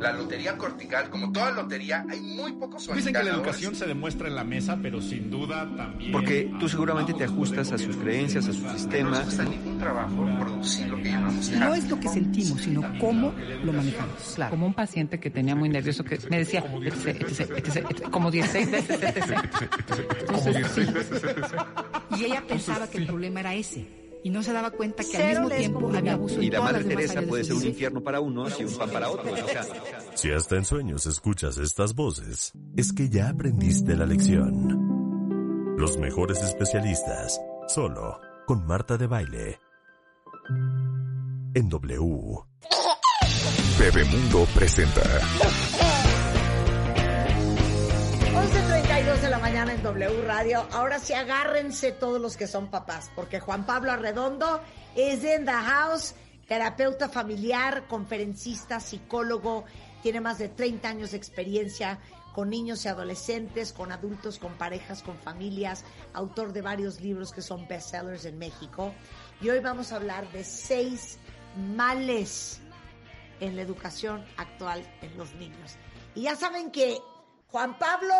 La 0.00 0.12
lotería 0.12 0.56
cortical, 0.56 1.10
como 1.10 1.32
toda 1.32 1.50
lotería, 1.50 2.04
hay 2.08 2.20
muy 2.20 2.52
pocos 2.52 2.88
Dicen 2.94 3.12
que 3.12 3.22
la 3.22 3.30
educación 3.30 3.74
se 3.74 3.86
demuestra 3.86 4.28
en 4.28 4.34
la 4.34 4.44
mesa, 4.44 4.78
pero 4.80 5.00
sin 5.00 5.30
duda 5.30 5.68
también. 5.76 6.12
Porque 6.12 6.50
tú 6.60 6.68
seguramente 6.68 7.14
te 7.14 7.24
ajustas 7.24 7.72
a 7.72 7.78
sus 7.78 7.96
creencias, 7.96 8.46
a 8.48 8.52
su 8.52 8.68
sistema. 8.70 9.10
No 9.10 9.22
cuesta 9.22 9.44
ningún 9.44 9.78
trabajo 9.78 10.26
producir 10.38 10.88
lo 10.88 10.96
que 10.96 11.10
llamamos 11.10 11.50
No 11.50 11.74
es 11.74 11.88
lo 11.88 12.00
que 12.00 12.08
sentimos, 12.08 12.60
sino 12.60 12.82
cómo 12.98 13.32
lo 13.64 13.72
manejamos. 13.72 14.34
Claro. 14.34 14.50
Como 14.50 14.66
un 14.66 14.74
paciente 14.74 15.18
que 15.18 15.30
tenía 15.30 15.54
muy 15.54 15.68
nervioso 15.68 16.04
que 16.04 16.18
me 16.30 16.38
decía, 16.38 16.60
etc, 16.60 17.06
etc, 17.06 17.50
etc, 17.56 18.10
como 18.10 18.30
16 18.30 18.70
veces, 18.70 19.00
Y 22.18 22.24
ella 22.24 22.42
pensaba 22.46 22.88
que 22.88 22.98
el 22.98 23.06
problema 23.06 23.40
era 23.40 23.54
ese. 23.54 23.97
Y 24.22 24.30
no 24.30 24.42
se 24.42 24.52
daba 24.52 24.70
cuenta 24.70 25.04
que 25.04 25.16
al 25.16 25.28
mismo 25.28 25.48
tiempo 25.50 25.90
había 25.94 26.12
abuso 26.14 26.42
Y 26.42 26.50
la 26.50 26.60
Madre 26.60 26.84
Teresa 26.84 27.22
puede 27.22 27.42
de 27.42 27.48
ser 27.48 27.56
un 27.56 27.66
infierno 27.66 28.02
para 28.02 28.20
unos 28.20 28.58
y 28.60 28.64
un 28.64 28.74
pan 28.76 28.90
para 28.90 29.10
otros. 29.10 29.32
O 29.40 29.48
sea, 29.48 29.64
Si 30.14 30.30
hasta 30.30 30.56
en 30.56 30.64
sueños 30.64 31.06
escuchas 31.06 31.58
estas 31.58 31.94
voces, 31.94 32.52
es 32.76 32.92
que 32.92 33.08
ya 33.08 33.28
aprendiste 33.28 33.96
la 33.96 34.06
lección. 34.06 35.76
Los 35.78 35.96
mejores 35.98 36.42
especialistas, 36.42 37.40
solo 37.68 38.20
con 38.46 38.66
Marta 38.66 38.96
de 38.96 39.06
Baile. 39.06 39.60
En 41.54 41.68
W. 41.68 42.38
Bebemundo 43.78 44.46
presenta 44.54 45.02
11.32 48.88 49.20
de 49.20 49.28
la 49.28 49.38
mañana 49.38 49.74
en 49.74 49.82
W 49.82 50.22
Radio. 50.22 50.66
Ahora 50.72 50.98
sí 50.98 51.12
agárrense 51.12 51.92
todos 51.92 52.18
los 52.18 52.38
que 52.38 52.46
son 52.46 52.68
papás, 52.68 53.10
porque 53.14 53.38
Juan 53.38 53.66
Pablo 53.66 53.92
Arredondo 53.92 54.62
es 54.96 55.22
in 55.24 55.44
the 55.44 55.52
house, 55.52 56.14
terapeuta 56.46 57.10
familiar, 57.10 57.86
conferencista, 57.86 58.80
psicólogo, 58.80 59.66
tiene 60.02 60.22
más 60.22 60.38
de 60.38 60.48
30 60.48 60.88
años 60.88 61.10
de 61.10 61.18
experiencia 61.18 61.98
con 62.32 62.48
niños 62.48 62.82
y 62.86 62.88
adolescentes, 62.88 63.74
con 63.74 63.92
adultos, 63.92 64.38
con 64.38 64.54
parejas, 64.54 65.02
con 65.02 65.18
familias, 65.18 65.84
autor 66.14 66.54
de 66.54 66.62
varios 66.62 67.02
libros 67.02 67.30
que 67.30 67.42
son 67.42 67.68
bestsellers 67.68 68.24
en 68.24 68.38
México. 68.38 68.94
Y 69.42 69.50
hoy 69.50 69.60
vamos 69.60 69.92
a 69.92 69.96
hablar 69.96 70.32
de 70.32 70.44
seis 70.44 71.18
males 71.76 72.62
en 73.40 73.54
la 73.54 73.60
educación 73.60 74.24
actual 74.38 74.82
en 75.02 75.14
los 75.18 75.34
niños. 75.34 75.76
Y 76.14 76.22
ya 76.22 76.36
saben 76.36 76.70
que 76.70 76.98
Juan 77.50 77.78
Pablo 77.78 78.14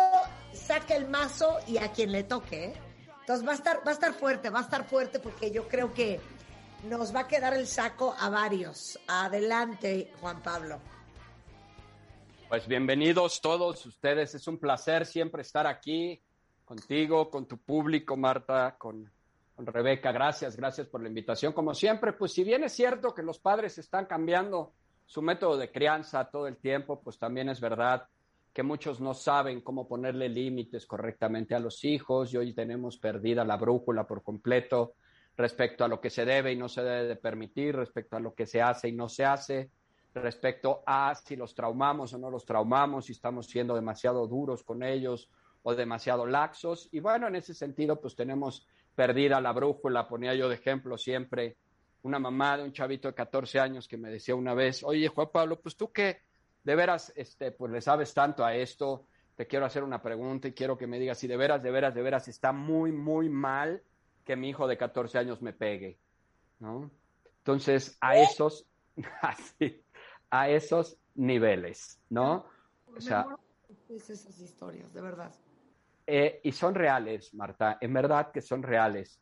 saca 0.53 0.95
el 0.95 1.07
mazo 1.07 1.59
y 1.67 1.77
a 1.77 1.91
quien 1.91 2.11
le 2.11 2.23
toque. 2.23 2.65
¿eh? 2.65 2.73
Entonces 3.19 3.47
va 3.47 3.51
a 3.51 3.55
estar, 3.55 3.77
va 3.85 3.91
a 3.91 3.93
estar 3.93 4.13
fuerte, 4.13 4.49
va 4.49 4.59
a 4.59 4.63
estar 4.63 4.85
fuerte 4.85 5.19
porque 5.19 5.51
yo 5.51 5.67
creo 5.67 5.93
que 5.93 6.19
nos 6.85 7.13
va 7.13 7.21
a 7.21 7.27
quedar 7.27 7.53
el 7.53 7.67
saco 7.67 8.15
a 8.17 8.29
varios. 8.29 8.97
Adelante, 9.07 10.11
Juan 10.19 10.41
Pablo. 10.41 10.79
Pues 12.47 12.67
bienvenidos 12.67 13.39
todos 13.39 13.85
ustedes. 13.85 14.33
Es 14.33 14.47
un 14.47 14.57
placer 14.57 15.05
siempre 15.05 15.43
estar 15.43 15.67
aquí 15.67 16.19
contigo, 16.65 17.29
con 17.29 17.45
tu 17.45 17.59
público, 17.59 18.17
Marta, 18.17 18.77
con, 18.79 19.11
con 19.55 19.65
Rebeca. 19.67 20.11
Gracias, 20.11 20.55
gracias 20.55 20.87
por 20.87 21.03
la 21.03 21.07
invitación. 21.07 21.53
Como 21.53 21.75
siempre, 21.75 22.13
pues 22.13 22.33
si 22.33 22.43
bien 22.43 22.63
es 22.63 22.73
cierto 22.73 23.13
que 23.13 23.21
los 23.21 23.37
padres 23.37 23.77
están 23.77 24.07
cambiando 24.07 24.73
su 25.05 25.21
método 25.21 25.55
de 25.55 25.71
crianza 25.71 26.25
todo 26.31 26.47
el 26.47 26.57
tiempo, 26.57 26.99
pues 26.99 27.19
también 27.19 27.49
es 27.49 27.59
verdad 27.59 28.07
que 28.53 28.63
muchos 28.63 28.99
no 28.99 29.13
saben 29.13 29.61
cómo 29.61 29.87
ponerle 29.87 30.29
límites 30.29 30.85
correctamente 30.85 31.55
a 31.55 31.59
los 31.59 31.83
hijos 31.85 32.33
y 32.33 32.37
hoy 32.37 32.53
tenemos 32.53 32.97
perdida 32.97 33.45
la 33.45 33.57
brújula 33.57 34.07
por 34.07 34.23
completo 34.23 34.93
respecto 35.37 35.85
a 35.85 35.87
lo 35.87 36.01
que 36.01 36.09
se 36.09 36.25
debe 36.25 36.51
y 36.51 36.57
no 36.57 36.67
se 36.67 36.83
debe 36.83 37.07
de 37.07 37.15
permitir, 37.15 37.75
respecto 37.75 38.17
a 38.17 38.19
lo 38.19 38.33
que 38.33 38.45
se 38.45 38.61
hace 38.61 38.89
y 38.89 38.91
no 38.91 39.07
se 39.07 39.23
hace, 39.23 39.71
respecto 40.13 40.83
a 40.85 41.15
si 41.15 41.35
los 41.35 41.55
traumamos 41.55 42.13
o 42.13 42.17
no 42.17 42.29
los 42.29 42.45
traumamos, 42.45 43.05
si 43.05 43.13
estamos 43.13 43.47
siendo 43.47 43.75
demasiado 43.75 44.27
duros 44.27 44.63
con 44.63 44.83
ellos 44.83 45.29
o 45.63 45.75
demasiado 45.75 46.25
laxos. 46.25 46.89
Y 46.91 46.99
bueno, 46.99 47.27
en 47.27 47.35
ese 47.35 47.53
sentido, 47.53 48.01
pues 48.01 48.15
tenemos 48.15 48.67
perdida 48.95 49.39
la 49.39 49.53
brújula. 49.53 50.07
Ponía 50.07 50.33
yo 50.33 50.49
de 50.49 50.55
ejemplo 50.55 50.97
siempre 50.97 51.57
una 52.01 52.19
mamá 52.19 52.57
de 52.57 52.63
un 52.63 52.73
chavito 52.73 53.07
de 53.07 53.13
14 53.13 53.59
años 53.59 53.87
que 53.87 53.97
me 53.97 54.09
decía 54.09 54.35
una 54.35 54.53
vez, 54.53 54.83
oye, 54.83 55.07
Juan 55.07 55.29
Pablo, 55.31 55.59
pues 55.59 55.75
tú 55.75 55.91
qué, 55.91 56.21
de 56.63 56.75
veras, 56.75 57.11
este, 57.15 57.51
pues 57.51 57.71
le 57.71 57.81
sabes 57.81 58.13
tanto 58.13 58.43
a 58.45 58.53
esto, 58.55 59.05
te 59.35 59.47
quiero 59.47 59.65
hacer 59.65 59.83
una 59.83 60.01
pregunta 60.01 60.47
y 60.47 60.53
quiero 60.53 60.77
que 60.77 60.87
me 60.87 60.99
digas 60.99 61.17
si 61.17 61.27
de 61.27 61.37
veras, 61.37 61.63
de 61.63 61.71
veras, 61.71 61.93
de 61.95 62.01
veras 62.01 62.27
está 62.27 62.51
muy, 62.51 62.91
muy 62.91 63.29
mal 63.29 63.81
que 64.25 64.35
mi 64.35 64.49
hijo 64.49 64.67
de 64.67 64.77
14 64.77 65.17
años 65.17 65.41
me 65.41 65.53
pegue, 65.53 65.97
¿no? 66.59 66.91
Entonces, 67.39 67.97
a 68.01 68.17
esos, 68.17 68.67
así, 69.21 69.81
a 70.29 70.49
esos 70.49 70.97
niveles, 71.15 71.99
¿no? 72.09 72.45
O 72.95 72.99
sea, 73.01 73.25
Es 73.89 74.09
esas 74.09 74.39
historias, 74.39 74.93
de 74.93 75.01
verdad. 75.01 75.33
eh, 76.05 76.41
y 76.43 76.51
son 76.51 76.75
reales, 76.75 77.33
Marta, 77.33 77.77
en 77.79 77.93
verdad 77.93 78.31
que 78.31 78.41
son 78.41 78.61
reales. 78.61 79.19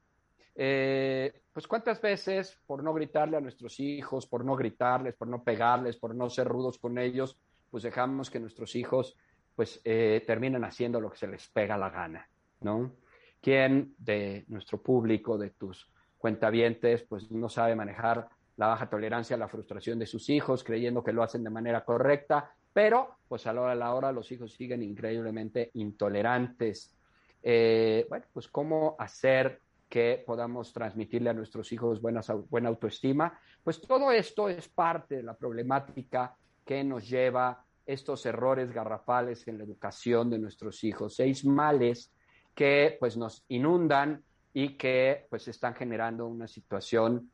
Eh, 0.59 1.41
pues 1.53 1.67
cuántas 1.67 2.01
veces 2.01 2.59
por 2.65 2.83
no 2.83 2.91
gritarle 2.91 3.37
a 3.37 3.41
nuestros 3.41 3.79
hijos, 3.79 4.25
por 4.25 4.43
no 4.43 4.55
gritarles, 4.55 5.15
por 5.15 5.27
no 5.27 5.43
pegarles, 5.43 5.97
por 5.97 6.15
no 6.15 6.31
ser 6.31 6.47
rudos 6.47 6.79
con 6.79 6.97
ellos, 6.97 7.39
pues 7.69 7.83
dejamos 7.83 8.31
que 8.31 8.39
nuestros 8.39 8.75
hijos 8.75 9.15
pues 9.55 9.79
eh, 9.83 10.23
terminen 10.25 10.63
haciendo 10.63 10.99
lo 10.99 11.11
que 11.11 11.17
se 11.17 11.27
les 11.27 11.47
pega 11.47 11.77
la 11.77 11.89
gana, 11.89 12.27
¿no? 12.61 12.91
¿Quién 13.39 13.93
de 13.99 14.45
nuestro 14.47 14.81
público, 14.81 15.37
de 15.37 15.51
tus 15.51 15.91
cuentavientes, 16.17 17.03
pues 17.03 17.31
no 17.31 17.49
sabe 17.49 17.75
manejar 17.75 18.27
la 18.55 18.67
baja 18.67 18.89
tolerancia 18.89 19.35
a 19.35 19.39
la 19.39 19.47
frustración 19.47 19.99
de 19.99 20.07
sus 20.07 20.29
hijos, 20.29 20.63
creyendo 20.63 21.03
que 21.03 21.13
lo 21.13 21.21
hacen 21.21 21.43
de 21.43 21.51
manera 21.51 21.85
correcta, 21.85 22.51
pero 22.73 23.17
pues 23.27 23.45
a 23.45 23.53
la 23.53 23.61
hora 23.61 23.73
de 23.73 23.79
la 23.79 23.93
hora 23.93 24.11
los 24.11 24.31
hijos 24.31 24.53
siguen 24.53 24.81
increíblemente 24.81 25.69
intolerantes. 25.75 26.95
Eh, 27.43 28.05
bueno, 28.09 28.25
pues 28.33 28.47
cómo 28.47 28.95
hacer 28.97 29.61
que 29.89 30.23
podamos 30.25 30.73
transmitirle 30.73 31.29
a 31.29 31.33
nuestros 31.33 31.71
hijos 31.71 32.01
buenas, 32.01 32.31
buena 32.49 32.69
autoestima. 32.69 33.39
Pues 33.63 33.81
todo 33.81 34.11
esto 34.11 34.49
es 34.49 34.67
parte 34.67 35.17
de 35.17 35.23
la 35.23 35.35
problemática 35.35 36.35
que 36.65 36.83
nos 36.83 37.07
lleva 37.07 37.63
estos 37.85 38.25
errores 38.25 38.71
garrafales 38.71 39.47
en 39.47 39.57
la 39.57 39.63
educación 39.63 40.29
de 40.29 40.39
nuestros 40.39 40.83
hijos, 40.83 41.15
seis 41.15 41.45
males 41.45 42.11
que 42.53 42.97
pues 42.99 43.15
nos 43.15 43.45
inundan 43.47 44.23
y 44.53 44.75
que 44.75 45.25
pues 45.29 45.47
están 45.47 45.73
generando 45.75 46.27
una 46.27 46.47
situación 46.47 47.31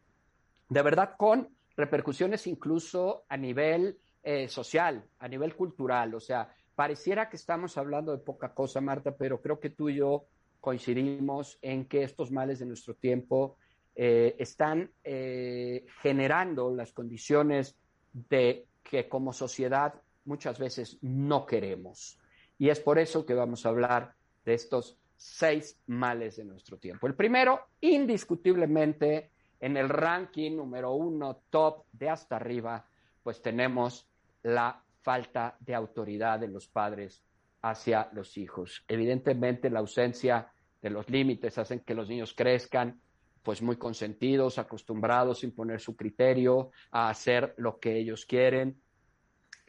de 0.70 0.82
verdad 0.82 1.16
con 1.18 1.50
repercusiones 1.76 2.46
incluso 2.46 3.26
a 3.30 3.38
nivel 3.38 3.98
eh, 4.22 4.48
social, 4.48 5.04
a 5.20 5.28
nivel 5.28 5.56
cultural. 5.56 6.14
O 6.14 6.20
sea, 6.20 6.54
pareciera 6.76 7.30
que 7.30 7.38
estamos 7.38 7.78
hablando 7.78 8.12
de 8.12 8.24
poca 8.24 8.54
cosa, 8.54 8.82
Marta, 8.82 9.16
pero 9.16 9.42
creo 9.42 9.60
que 9.60 9.70
tú 9.70 9.90
y 9.90 9.96
yo 9.96 10.26
coincidimos 10.64 11.60
en 11.62 11.84
que 11.90 12.04
estos 12.04 12.32
males 12.32 12.60
de 12.60 12.66
nuestro 12.66 12.96
tiempo 12.96 13.58
eh, 13.96 14.34
están 14.40 14.90
eh, 15.04 15.86
generando 16.02 16.74
las 16.74 16.94
condiciones 16.94 17.76
de 18.14 18.66
que 18.82 19.10
como 19.10 19.34
sociedad 19.34 19.94
muchas 20.24 20.58
veces 20.60 21.00
no 21.02 21.46
queremos. 21.46 22.18
Y 22.58 22.70
es 22.70 22.80
por 22.80 22.98
eso 22.98 23.26
que 23.26 23.34
vamos 23.34 23.66
a 23.66 23.70
hablar 23.70 24.16
de 24.46 24.54
estos 24.54 24.98
seis 25.18 25.82
males 25.88 26.38
de 26.38 26.46
nuestro 26.46 26.78
tiempo. 26.78 27.08
El 27.08 27.16
primero, 27.16 27.68
indiscutiblemente, 27.82 29.32
en 29.60 29.76
el 29.76 29.90
ranking 29.90 30.56
número 30.56 30.94
uno, 30.94 31.42
top 31.50 31.84
de 31.92 32.08
hasta 32.08 32.38
arriba, 32.38 32.88
pues 33.22 33.42
tenemos 33.42 34.08
la 34.44 34.82
falta 35.02 35.58
de 35.60 35.76
autoridad 35.76 36.40
de 36.40 36.48
los 36.48 36.70
padres 36.70 37.22
hacia 37.64 38.10
los 38.14 38.38
hijos. 38.38 38.84
Evidentemente, 38.88 39.70
la 39.70 39.80
ausencia 39.80 40.52
de 40.82 40.90
los 40.90 41.10
límites 41.10 41.58
hacen 41.58 41.80
que 41.80 41.96
los 41.96 42.10
niños 42.10 42.34
crezcan 42.34 43.02
pues 43.42 43.62
muy 43.62 43.78
consentidos, 43.78 44.58
acostumbrados 44.58 45.44
a 45.44 45.46
imponer 45.46 45.80
su 45.80 45.96
criterio, 45.96 46.72
a 46.92 47.10
hacer 47.10 47.56
lo 47.58 47.80
que 47.80 47.98
ellos 47.98 48.26
quieren. 48.26 48.82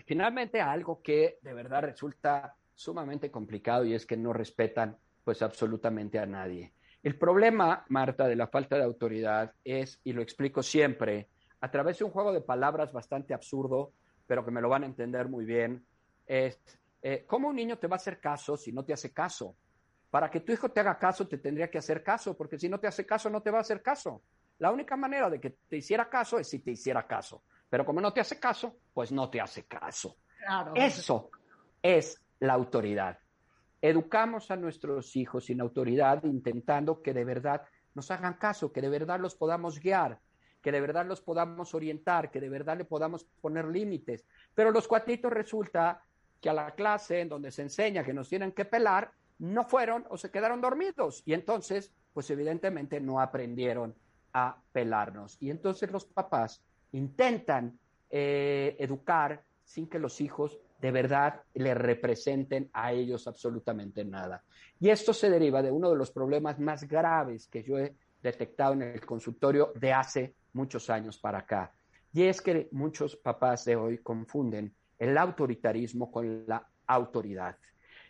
Finalmente, 0.07 0.61
algo 0.61 1.03
que 1.03 1.39
de 1.43 1.55
verdad 1.55 1.83
resulta 1.83 2.57
sumamente 2.75 3.31
complicado 3.31 3.85
y 3.85 3.95
es 3.95 4.07
que 4.07 4.17
no 4.17 4.33
respetan 4.33 4.97
pues 5.25 5.43
absolutamente 5.43 6.19
a 6.19 6.27
nadie. 6.27 6.73
El 7.03 7.17
problema, 7.17 7.85
Marta, 7.89 8.27
de 8.29 8.37
la 8.37 8.49
falta 8.49 8.77
de 8.77 8.85
autoridad 8.85 9.53
es, 9.65 10.01
y 10.05 10.13
lo 10.13 10.23
explico 10.23 10.63
siempre 10.63 11.29
a 11.61 11.71
través 11.71 11.99
de 11.99 12.05
un 12.05 12.11
juego 12.11 12.33
de 12.33 12.41
palabras 12.41 12.93
bastante 12.93 13.35
absurdo, 13.35 13.93
pero 14.27 14.45
que 14.45 14.51
me 14.51 14.61
lo 14.61 14.69
van 14.69 14.83
a 14.83 14.87
entender 14.87 15.29
muy 15.29 15.45
bien, 15.45 15.85
es 16.27 16.61
eh, 17.07 17.27
¿cómo 17.27 17.49
un 17.49 17.57
niño 17.57 17.77
te 17.79 17.87
va 17.87 17.97
a 17.97 17.99
hacer 17.99 18.19
caso 18.19 18.57
si 18.57 18.73
no 18.73 18.83
te 18.83 18.95
hace 18.95 19.13
caso? 19.13 19.55
Para 20.09 20.31
que 20.31 20.41
tu 20.41 20.53
hijo 20.53 20.71
te 20.71 20.81
haga 20.81 20.99
caso, 20.99 21.29
te 21.29 21.37
tendría 21.37 21.71
que 21.71 21.77
hacer 21.77 22.03
caso, 22.03 22.35
porque 22.35 22.59
si 22.59 22.67
no 22.67 22.81
te 22.81 22.87
hace 22.87 23.05
caso, 23.05 23.29
no 23.29 23.43
te 23.43 23.51
va 23.51 23.59
a 23.59 23.61
hacer 23.61 23.83
caso. 23.83 24.23
La 24.59 24.73
única 24.73 24.97
manera 24.97 25.29
de 25.29 25.39
que 25.39 25.51
te 25.51 25.77
hiciera 25.77 26.09
caso 26.09 26.39
es 26.39 26.49
si 26.49 26.61
te 26.61 26.71
hiciera 26.71 27.07
caso. 27.07 27.43
Pero 27.69 27.85
como 27.85 28.01
no 28.01 28.11
te 28.15 28.23
hace 28.23 28.41
caso, 28.41 28.79
pues 28.95 29.13
no 29.13 29.29
te 29.29 29.39
hace 29.39 29.67
caso. 29.67 30.17
Eso 30.75 31.31
es 31.83 32.25
la 32.39 32.55
autoridad. 32.55 33.19
Educamos 33.83 34.51
a 34.51 34.57
nuestros 34.57 35.15
hijos 35.15 35.45
sin 35.45 35.61
autoridad 35.61 36.25
intentando 36.25 37.03
que 37.03 37.13
de 37.13 37.27
verdad 37.27 37.65
nos 37.93 38.11
hagan 38.11 38.39
caso, 38.39 38.73
que 38.73 38.81
de 38.81 38.89
verdad 38.89 39.21
los 39.21 39.35
podamos 39.35 39.79
guiar, 39.79 40.21
que 40.63 40.73
de 40.73 40.81
verdad 40.81 41.05
los 41.05 41.21
podamos 41.21 41.75
orientar, 41.75 42.31
que 42.31 42.41
de 42.41 42.49
verdad 42.49 42.79
le 42.79 42.87
podamos 42.87 43.25
poner 43.43 43.67
límites. 43.67 44.25
Pero 44.55 44.71
los 44.71 44.89
cuatitos 44.89 45.31
resulta 45.31 46.03
que 46.45 46.51
a 46.51 46.53
la 46.53 46.73
clase 46.73 47.23
en 47.23 47.31
donde 47.31 47.51
se 47.51 47.63
enseña 47.63 48.05
que 48.05 48.13
nos 48.13 48.29
tienen 48.29 48.53
que 48.53 48.67
pelar, 48.67 49.11
no 49.39 49.65
fueron 49.65 50.05
o 50.11 50.19
se 50.19 50.31
quedaron 50.31 50.61
dormidos. 50.61 51.23
Y 51.25 51.33
entonces, 51.33 51.91
pues 52.13 52.29
evidentemente 52.29 53.01
no 53.01 53.19
aprendieron 53.19 53.95
a 54.35 54.55
pelarnos. 54.71 55.39
Y 55.41 55.49
entonces 55.49 55.91
los 55.91 56.05
papás 56.05 56.63
intentan 56.93 57.79
eh, 58.11 58.77
educar 58.79 59.43
sin 59.65 59.89
que 59.89 59.99
los 59.99 60.21
hijos 60.21 60.59
de 60.83 60.91
verdad 60.91 61.41
le 61.55 61.73
representen 61.73 62.69
a 62.75 62.93
ellos 62.93 63.27
absolutamente 63.27 64.05
nada. 64.05 64.45
Y 64.79 64.91
esto 64.91 65.15
se 65.15 65.31
deriva 65.31 65.63
de 65.63 65.73
uno 65.73 65.89
de 65.89 65.97
los 65.97 66.11
problemas 66.11 66.61
más 66.61 66.87
graves 66.87 67.49
que 67.49 67.63
yo 67.63 67.79
he 67.79 67.97
detectado 68.23 68.75
en 68.75 68.83
el 68.83 69.07
consultorio 69.07 69.73
de 69.77 69.95
hace 69.95 70.35
muchos 70.53 70.91
años 70.91 71.19
para 71.19 71.39
acá. 71.39 71.73
Y 72.13 72.25
es 72.25 72.43
que 72.43 72.69
muchos 72.73 73.17
papás 73.17 73.65
de 73.65 73.77
hoy 73.77 73.97
confunden 74.03 74.75
el 75.11 75.19
autoritarismo 75.19 76.11
con 76.11 76.45
la 76.47 76.67
autoridad. 76.87 77.57